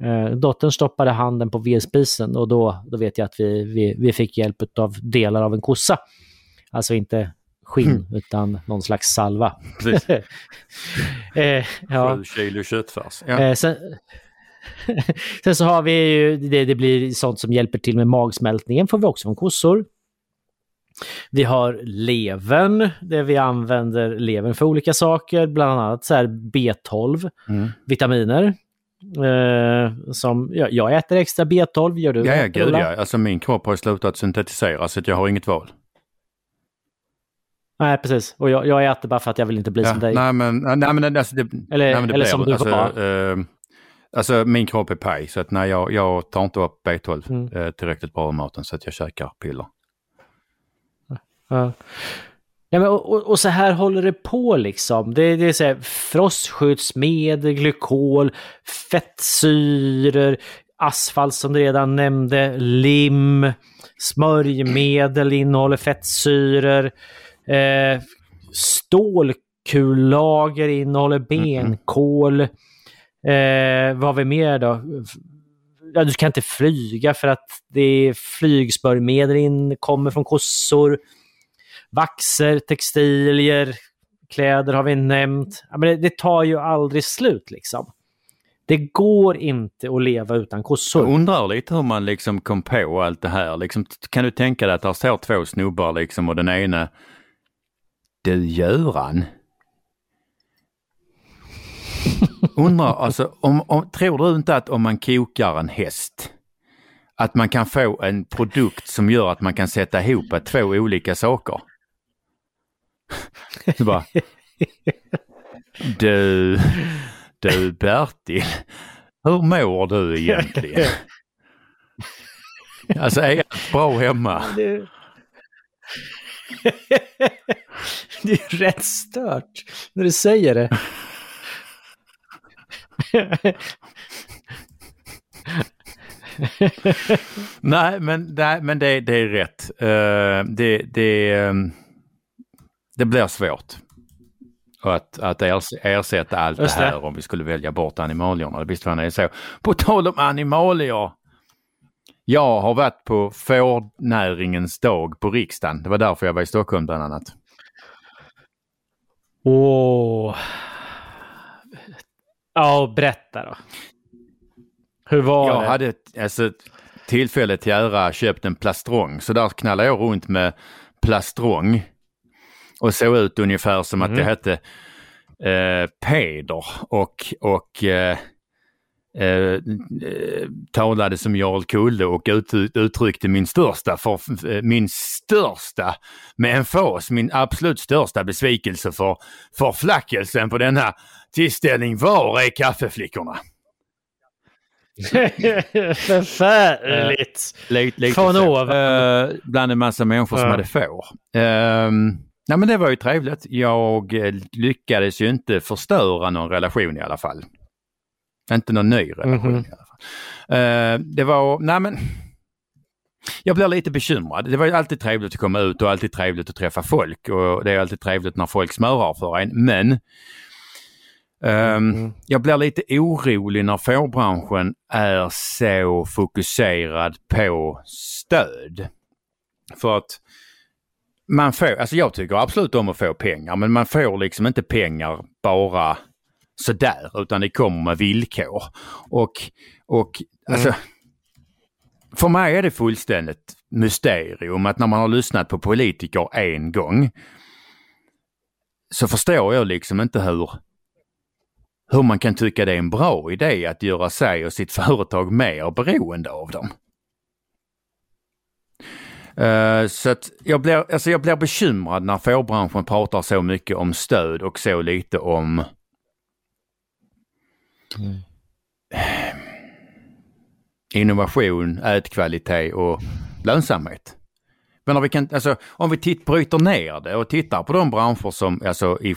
[0.02, 4.12] Eh, dottern stoppade handen på vedspisen och då, då vet jag att vi, vi, vi
[4.12, 5.98] fick hjälp av delar av en kossa.
[6.70, 7.32] Alltså inte
[7.66, 9.52] skinn utan någon slags salva.
[9.82, 10.08] Precis.
[11.34, 12.16] eh, ja.
[12.16, 13.22] Sju kilo köttfärs.
[13.26, 13.38] Ja.
[13.38, 13.76] Eh, sen,
[15.44, 18.98] sen så har vi ju, det, det blir sånt som hjälper till med magsmältningen, får
[18.98, 19.84] vi också från kossor.
[21.30, 27.30] Vi har levern, där vi använder levern för olika saker, bland annat så här B12,
[27.48, 27.68] Mm.
[27.86, 28.54] vitaminer.
[29.16, 32.24] Eh, som, ja, jag äter extra B12, gör du?
[32.24, 32.96] Ja, gud ja.
[32.96, 35.70] Alltså min kropp har slutat syntetisera så jag har inget val.
[37.78, 38.34] Nej, precis.
[38.38, 40.14] Och jag, jag äter bara för att jag vill inte bli Ja, som dig.
[40.14, 41.42] nej, men, nej, men, alltså, det,
[41.74, 43.30] Eller- nej, men det eller blir- som du alltså, var.
[43.32, 43.36] eh,
[44.16, 47.52] Alltså min kropp är paj så att nej, jag, jag tar inte upp B12 Mm.
[47.66, 49.66] eh, tillräckligt bra i maten så att jag käkar piller.
[51.48, 51.72] Ja.
[52.70, 55.14] Ja, men, och, och- så här håller det på liksom.
[55.14, 58.32] Det, det är så här, frostskyddsmedel, glykol,
[58.90, 60.36] fettsyror,
[60.78, 63.52] asfalt som du redan nämnde, lim,
[63.98, 66.90] smörjmedel innehåller fettsyror,
[67.54, 68.00] eh,
[68.52, 72.40] stålkullager innehåller benkol.
[72.40, 72.46] Eh,
[73.94, 74.82] vad har vi mer då?
[75.94, 80.98] Ja, du kan inte flyga för att det är flygsmörjmedel in, kommer från kossor.
[81.90, 83.74] Vaxer, textilier,
[84.34, 85.64] kläder har vi nämnt.
[85.70, 87.92] Ja, men det, det tar ju aldrig slut liksom.
[88.68, 91.06] Det går inte att leva utan Jag kossor.
[91.06, 93.56] undrar lite hur man liksom kom på allt det här.
[93.56, 96.88] Liksom, kan du tänka dig att där står två snubbar liksom och den ena
[98.26, 99.24] du Göran.
[102.56, 106.32] Undrar alltså, om, om, tror du inte att om man kokar en häst
[107.16, 111.14] att man kan få en produkt som gör att man kan sätta ihop två olika
[111.14, 111.60] saker?
[113.78, 114.04] Du bara,
[115.98, 116.58] du,
[117.38, 118.44] du Bertil,
[119.24, 120.90] hur mår du egentligen?
[123.00, 124.44] Alltså är allt bra hemma?
[128.22, 128.32] Det...
[128.32, 130.70] är rätt stört när du säger det.
[137.60, 139.70] Nej, men, nej, men det, det är rätt.
[139.78, 141.72] Eh, det, det, ehm,
[142.96, 143.74] det blir svårt
[144.82, 146.84] att, att ers- ersätta allt det Just det.
[146.84, 148.64] här om vi skulle välja bort animalierna.
[148.64, 149.28] Visst fan är det så.
[149.62, 151.12] På tal om animalier.
[152.28, 155.82] Jag har varit på fårnäringens dag på riksdagen.
[155.82, 157.22] Det var därför jag var i Stockholm bland annat.
[159.44, 160.36] Åh.
[162.54, 163.56] Ja, berätta då.
[165.10, 165.66] Hur var Jag det?
[165.68, 166.52] hade alltså,
[167.08, 170.52] tillfälle till ära köpt en plastrong så där knallade jag runt med
[171.02, 171.82] plastrong
[172.80, 174.16] och såg ut ungefär som att Mhm.
[174.18, 174.52] det hette
[175.50, 178.18] eh, Peder och, och eh,
[179.18, 179.60] eh, eh,
[180.72, 185.94] talade som Jarl Kulle och ut, uttryckte min största, för, eh, min största
[186.36, 189.16] med emfas, min absolut största besvikelse för
[189.58, 190.92] förflackelsen på denna
[191.34, 191.96] tillställning.
[191.96, 193.36] Var är kaffeflickorna?
[195.96, 197.54] Förfärligt.
[197.68, 198.68] Lite, lite Från ovan.
[198.70, 200.50] Eh, bland en massa människor som Ja.
[200.50, 201.04] hade får.
[201.36, 201.90] Uh,
[202.48, 203.46] nej men det var ju trevligt.
[203.50, 207.44] Jag eh, lyckades ju inte förstöra någon relation i alla fall.
[208.52, 209.64] Inte någon ny relation Mhm.
[209.64, 209.98] i alla fall.
[210.58, 211.98] Eh, det var, nej men.
[213.42, 214.50] Jag blir lite bekymrad.
[214.50, 217.64] Det var ju alltid trevligt att komma ut och alltid trevligt att träffa folk och
[217.64, 219.64] det är alltid trevligt när folk smörar för en.
[219.64, 219.92] Men
[221.44, 222.12] ehm, Mm.
[222.26, 228.88] jag blir lite orolig när fårbranschen är så fokuserad på stöd.
[229.80, 230.20] För att
[231.32, 234.62] man får, alltså jag tycker absolut om att få pengar men man får liksom inte
[234.62, 235.98] pengar bara
[236.62, 238.62] sådär utan det kommer med villkor.
[239.10, 239.32] Och,
[239.86, 240.74] och alltså,
[242.16, 247.10] för mig är det fullständigt mysterium att när man har lyssnat på politiker en gång
[248.94, 250.50] så förstår jag liksom inte hur,
[251.92, 255.32] hur man kan tycka det är en bra idé att göra sig och sitt företag
[255.32, 256.68] mer beroende av dem.
[259.36, 263.94] Eh, så att jag blir, alltså jag blir bekymrad när fårbranschen pratar så mycket om
[263.94, 265.64] stöd och så lite om
[270.94, 273.00] innovation, ätkvalitet och
[273.44, 274.16] lönsamhet.
[274.86, 277.90] Men om vi, kan, alltså, om vi titt, bryter ner det och tittar på de
[277.90, 279.14] branscher som, alltså, i,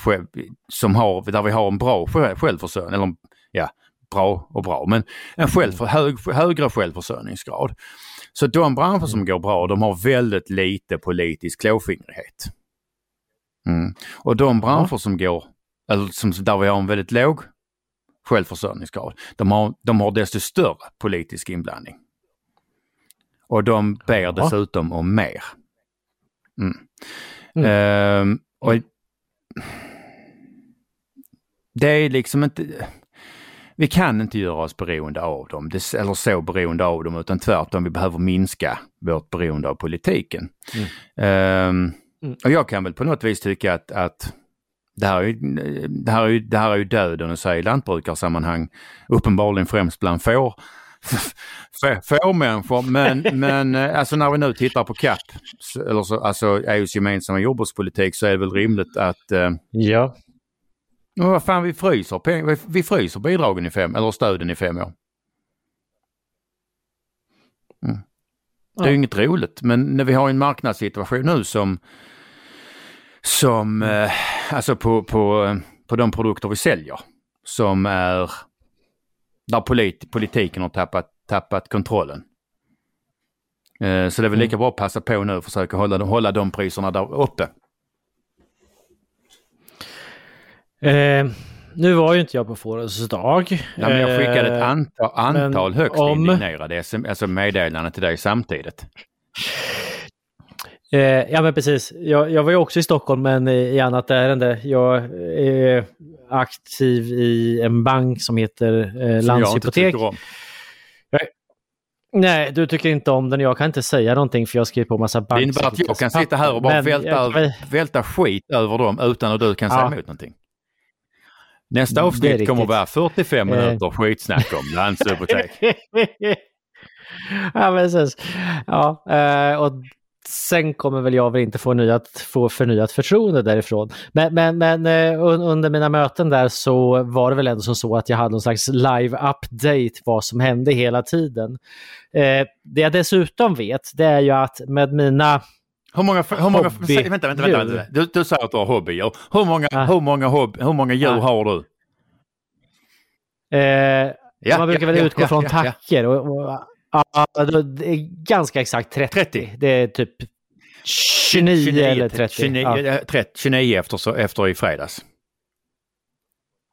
[0.74, 3.14] som har, där vi har en bra själv- självförsörjning, eller
[3.52, 3.70] ja,
[4.12, 5.04] bra och bra, men
[5.36, 7.76] en själv, hög, högre självförsörjningsgrad.
[8.34, 12.46] Så de branscher som går bra, de har väldigt lite politisk klåfingrighet.
[13.68, 13.94] Mm.
[14.18, 15.44] Och de branscher som går,
[15.92, 17.42] eller som, där vi har en väldigt låg
[18.24, 21.96] självförsörjningsgrad, de har, de har desto större politisk inblandning.
[23.48, 24.32] Och de ber Ja.
[24.32, 25.44] dessutom om mer.
[26.62, 26.78] Mm.
[27.56, 27.66] Mm.
[27.72, 28.74] Ehm, och
[31.74, 32.88] det är liksom inte...
[33.76, 37.84] Vi kan inte göra oss beroende av dem, eller så beroende av dem, utan tvärtom,
[37.84, 40.50] vi behöver minska vårt beroende av politiken.
[41.18, 41.92] Ehm,
[42.24, 42.36] Mm.
[42.46, 44.34] och jag kan väl på något vis tycka att, att
[45.00, 45.34] det här, är ju,
[45.88, 48.70] det, här är ju, det här är ju döden att säga i lantbrukarsammanhang,
[49.08, 50.54] uppenbarligen främst bland får,
[52.04, 52.82] fårmänniskor.
[52.82, 55.20] Men, men eh, alltså när vi nu tittar på CAP,
[55.90, 60.16] eller så, alltså EUs gemensamma jordbrukspolitik, så är det väl rimligt att eh, Ja.
[61.16, 62.22] Men vad fan, vi fryser,
[62.72, 64.94] vi fryser bidragen i fem, eller stöden i fem år.
[67.86, 67.98] Mm.
[68.78, 68.96] Det är ju Ja.
[68.96, 71.80] inget roligt, men när vi har en marknadssituation nu som,
[73.22, 74.12] som eh,
[74.52, 77.00] alltså på, på, på de produkter vi säljer,
[77.44, 78.32] som är
[79.48, 82.24] där polit, politiken har tappat, tappat kontrollen.
[83.80, 86.32] Eh, så det är väl lika bra att passa på nu och försöka hålla, hålla
[86.32, 87.44] de priserna där uppe.
[90.82, 91.28] Eh,
[91.74, 93.52] nu var ju inte jag på Fårens dag.
[93.78, 98.18] Ja, men jag skickade ett Eh, antal, antal högst om- indignerade alltså meddelanden till dig
[98.18, 98.86] samtidigt.
[100.92, 101.00] Eh,
[101.32, 101.92] ja men precis.
[101.96, 104.60] Jag, jag var ju också i Stockholm men i, annat ärende.
[104.64, 104.98] Jag
[105.40, 105.86] är
[106.30, 109.96] aktiv i en bank som heter eh, Landshypotek.
[112.14, 113.40] Nej, du tycker inte om den.
[113.40, 116.12] Jag kan inte säga någonting för jag skriver på massa Det innebär att jag kan
[116.12, 119.82] sitta här och bara välta, jag- välta skit över dem utan att du kan säga
[119.82, 119.88] Ja.
[119.94, 120.34] emot någonting.
[121.70, 122.70] Nästa är avsnitt kommer riktigt.
[122.70, 123.56] vara 45 Eh.
[123.56, 125.52] minuter skitsnack om Landshypotek.
[127.54, 128.18] ja, precis.
[128.68, 129.72] Ja, eh, och
[130.30, 133.90] sen kommer väl jag väl inte få, nyat, få förnyat förtroende därifrån.
[134.12, 137.76] Men, men, men eh, un, under mina möten där så var det väl ändå som
[137.76, 141.52] så att jag hade någon slags live-update vad som hände hela tiden.
[142.14, 145.42] Eh, det jag dessutom vet det är ju att med mina
[145.94, 147.84] Hur många, hur många, Hobby- vänta, vänta, vänta, vänta.
[147.92, 149.12] Du, du säger att du har hobbyer.
[149.32, 149.84] Hur många, Ja.
[149.84, 151.20] hur många, hobb, hur många djur Ja.
[151.20, 151.64] har du?
[153.58, 154.12] Eh,
[154.42, 155.50] Ja, man brukar ja, väl utgå ja, från ja.
[155.50, 156.06] tacker.
[156.06, 156.60] Och, och,
[156.92, 157.26] ja,
[157.64, 159.14] det är ganska exakt 30.
[159.14, 159.56] 30.
[159.58, 160.10] Det är typ
[160.84, 162.36] 29, eller 30.
[162.36, 162.80] 29, ja.
[162.80, 165.06] ja, 30, 29 efter, efter i fredags.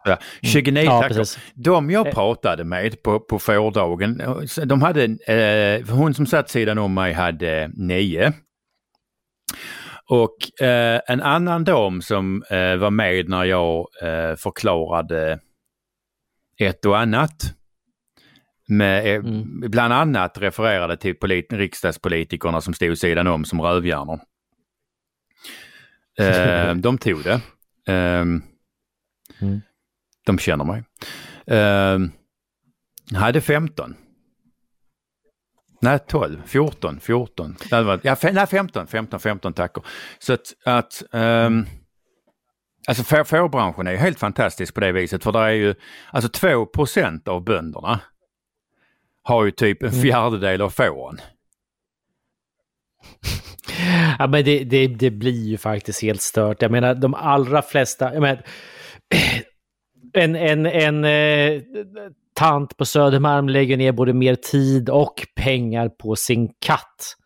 [0.05, 1.15] Ja, 29 Ja, tackor.
[1.15, 1.39] precis.
[1.55, 2.15] De jag Eh.
[2.15, 4.23] pratade med på, på fårdagen,
[4.67, 8.33] de hade, eh, hon som satt sidan om mig hade nio.
[10.11, 15.39] Och eh, en annan dam som eh, var med när jag eh, förklarade
[16.61, 17.33] ett och annat.
[18.69, 19.61] Med, eh, Mm.
[19.71, 24.21] Bland annat refererade till polit- riksdagspolitikerna som stod sidan om som rövhjärnor.
[26.19, 27.41] Eh, de tog det.
[27.93, 28.43] Ehm,
[29.41, 29.61] Mm.
[30.27, 30.85] De känner mig.
[31.47, 32.11] Ehm,
[33.15, 33.97] hade 15.
[35.81, 37.57] Nej, 12, 14, 14.
[37.71, 39.85] Det hade varit, ja, nej, 15, 15, 15 tackor.
[40.19, 41.67] Så att, att um,
[42.89, 45.75] alltså får- fårbranschen är helt fantastisk på det viset för det är ju,
[46.11, 46.69] alltså 2
[47.27, 48.01] av bönderna
[49.27, 51.21] har ju typ en fjärdedel av fåren.
[54.19, 56.63] Ja, men det, det, det blir ju faktiskt helt stört.
[56.63, 58.15] Jag menar, de allra flesta...
[58.15, 58.43] Jag menar,
[60.13, 61.63] en en, en eh,
[62.35, 67.17] tant på Södermalm lägger ner både mer tid och pengar på sin katt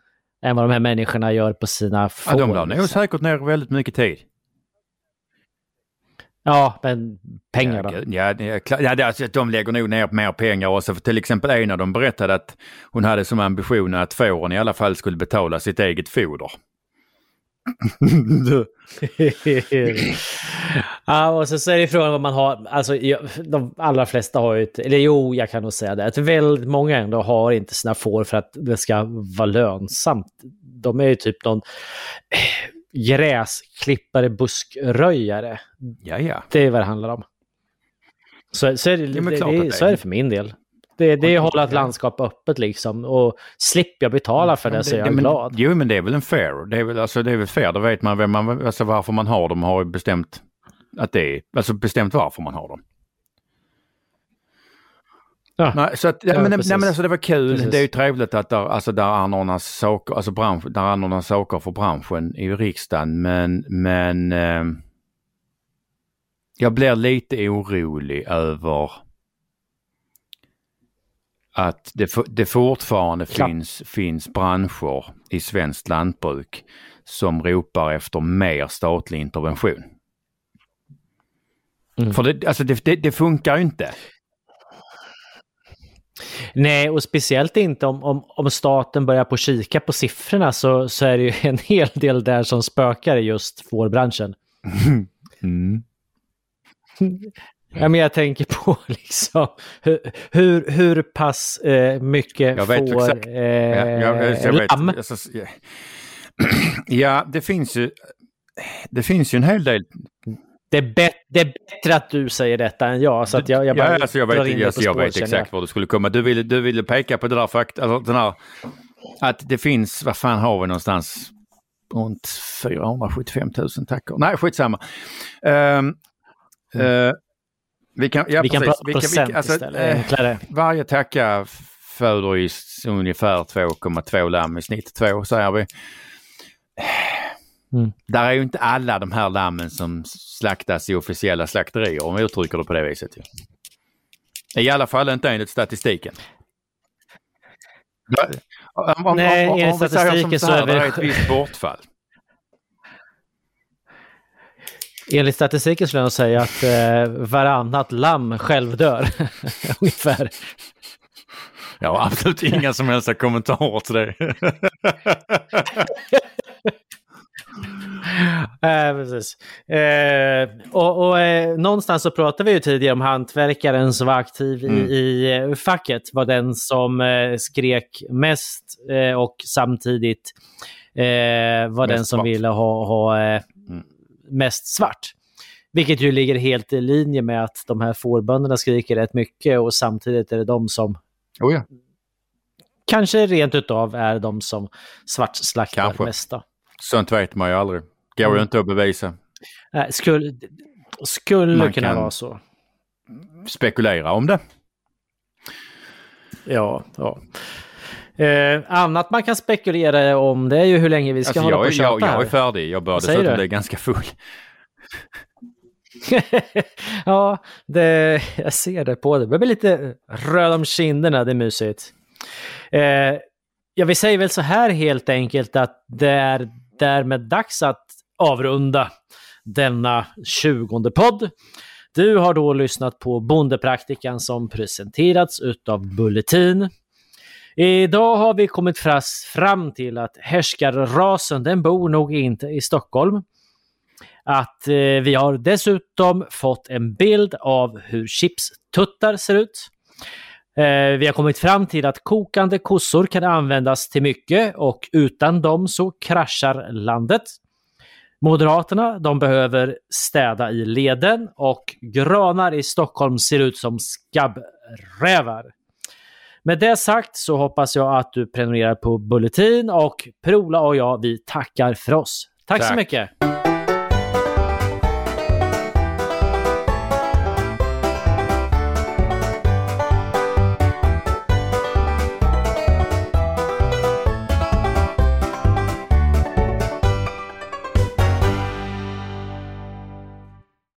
[0.42, 2.32] än vad de här människorna gör på sina får.
[2.32, 4.18] Ja, de la nog säkert ner väldigt mycket tid.
[6.42, 7.18] Ja, men
[7.52, 7.90] pengar då?
[8.06, 10.94] Ja, ja, ja, är alltså, de lägger nog ner mer pengar också.
[10.94, 12.56] För till exempel en av dem berättade att
[12.90, 16.50] hon hade som ambition att fåren i alla fall skulle betala sitt eget foder.
[21.06, 22.66] ja, och så, så är det frågan vad man har.
[22.66, 22.98] Alltså,
[23.44, 26.68] de allra flesta har ju ett, eller jo, jag kan nog säga det, att väldigt
[26.68, 29.06] många ändå har inte sina får för att det ska
[29.38, 30.26] vara lönsamt.
[30.62, 31.60] De är ju typ någon
[32.92, 35.60] gräsklippare, buskröjare.
[36.02, 36.42] Ja, ja.
[36.50, 37.22] Det är vad det handlar om.
[38.52, 39.04] Så, så, är, det,
[39.36, 39.90] Ja, det, det, så är.
[39.90, 40.54] det för min del.
[40.98, 43.04] Det, det är att hålla ett landskap öppet liksom.
[43.04, 45.54] Och slipper jag betala för det så är jag men, glad.
[45.56, 46.66] Jo, men det är väl en fair.
[46.66, 47.72] Det är väl, alltså, det är väl fair.
[47.72, 49.62] Då vet man, vem man alltså, varför man har dem.
[49.62, 50.42] Har bestämt
[50.98, 52.82] att det är, alltså bestämt varför man har dem.
[55.60, 55.72] Ja.
[55.76, 56.70] Nej, så att, ja, Ja, men, precis.
[56.70, 57.50] nej, men alltså det var kul.
[57.56, 57.70] Precis.
[57.70, 61.58] Det är ju trevligt att där, alltså, där anordnas saker, alltså bransch, där anordnas saker
[61.58, 63.22] för branschen i riksdagen.
[63.22, 64.64] Men, men eh,
[66.58, 68.90] jag blir lite orolig över
[71.54, 73.48] att det, det fortfarande Klart.
[73.50, 76.64] finns, finns branscher i svenskt lantbruk
[77.04, 79.82] som ropar efter mer statlig intervention.
[81.98, 82.14] Mm.
[82.14, 83.90] För det, alltså det, det, det funkar ju inte.
[86.54, 91.06] Nej, och speciellt inte om, om, om staten börjar på kika på siffrorna så, så
[91.06, 94.34] är det ju en hel del där som spökar i just fårbranschen.
[95.42, 95.82] Mm.
[97.74, 99.46] Ja, men jag tänker på liksom
[99.82, 99.98] hur,
[100.30, 103.26] hur, hur pass eh, mycket Jag vet får exakt.
[103.26, 104.70] eh, Ja, jag, jag vet.
[104.70, 104.92] lamm.
[106.86, 107.90] Ja, det finns ju
[108.90, 109.84] det finns ju en hel del.
[110.70, 113.28] Det är, bet, det är bättre att du säger detta än jag.
[113.28, 115.60] Så att jag, jag bara ja, alltså jag vet, in alltså jag vet exakt var
[115.60, 116.08] du skulle komma.
[116.08, 118.34] Du ville, du ville peka på det där fakt, alltså den här,
[119.20, 121.30] att det finns, vad fan har vi någonstans,
[121.94, 122.28] runt
[122.62, 124.18] 475 000 tackor.
[124.18, 124.78] Nej, skitsamma.
[125.46, 125.94] Um,
[126.74, 127.12] Eh,
[127.96, 130.20] vi kan, ja, vi kan prata Vi kan- vi procent kan- alltså, istället.
[130.20, 130.36] eh.
[130.50, 131.46] Varje tacka
[131.98, 135.66] föder s- ungefär 2,2 lamm i snitt, två säger vi.
[137.72, 137.92] Mm.
[138.08, 142.22] Där är ju inte alla de här lammen som slaktas i officiella slakterier om vi
[142.22, 143.10] uttrycker det på det viset.
[143.16, 143.22] ju.
[144.62, 146.14] I alla fall inte enligt statistiken.
[148.74, 150.72] Om, om, Nej, om, om, enligt vi säger som statistiken så så här, är det
[150.74, 151.78] vi- är ett visst bortfall.
[155.12, 159.08] Enligt statistiken skulle jag säga att eh, varannat lamm självdör.
[159.80, 160.30] Ungefär.
[161.78, 164.14] Jag har absolut inga som helst kommentarer till det.
[168.62, 169.36] Eh, precis.
[169.68, 174.64] Eh, och och eh, någonstans så pratade vi ju tidigare om hantverkaren som var aktiv
[174.64, 174.76] Mm.
[174.86, 180.30] i, i eh, facket var den som eh, skrek mest eh, och samtidigt
[181.70, 182.26] var den som svart.
[182.26, 183.42] ville ha, ha Mm.
[184.30, 185.12] mest svart.
[185.72, 189.74] Vilket ju ligger helt i linje med att de här fårbönderna skriker rätt mycket och
[189.74, 190.98] samtidigt är det de som
[191.40, 191.62] oh ja.
[192.86, 194.68] kanske rent utav är de som
[195.06, 196.30] svartslaktar mest.
[196.30, 196.42] då.
[196.80, 197.80] Sånt vet man ju aldrig.
[198.16, 198.42] Går ju Mm.
[198.42, 199.14] inte att bevisa.
[199.72, 200.32] Nej, skulle
[201.04, 202.40] skulle Man kunna vara så.
[203.46, 204.38] Spekulera om det.
[206.44, 207.18] Ja, ja.
[208.24, 211.56] Eh, annat man kan spekulera om det är ju hur länge vi ska Alltså, hålla
[211.56, 212.70] jag, på och köta jag, jag är färdig.
[212.70, 214.04] Jag börjar dessutom bli ganska full.
[217.06, 219.28] ja, det, jag ser det på dig.
[219.30, 221.92] Jag blir lite röd om kinderna, det är mysigt.
[222.72, 222.80] Eh,
[223.74, 226.48] ja, vi säger väl så här helt enkelt att det är
[226.80, 227.86] därmed dags att
[228.18, 228.92] avrunda
[229.44, 231.30] denna tjugonde podd.
[231.94, 236.68] Du har då lyssnat på Bondepraktikan som presenterats utav Bulletin.
[237.56, 238.78] Idag har vi kommit
[239.34, 243.22] fram till att härskarrasen den bor nog inte i Stockholm.
[244.24, 249.68] Att eh, vi har dessutom fått en bild av hur chipstuttar ser ut.
[250.56, 255.42] Eh, vi har kommit fram till att kokande kossor kan användas till mycket och utan
[255.42, 257.22] dem så kraschar landet.
[258.20, 265.44] Moderaterna, de behöver städa i leden och granar i Stockholm ser ut som skabbrävar.
[266.42, 271.02] Med det sagt så hoppas jag att du prenumererar på Bulletin och Prola och jag,
[271.02, 272.28] vi tackar för oss.
[272.44, 272.76] Tack så Tack.
[272.76, 273.39] mycket!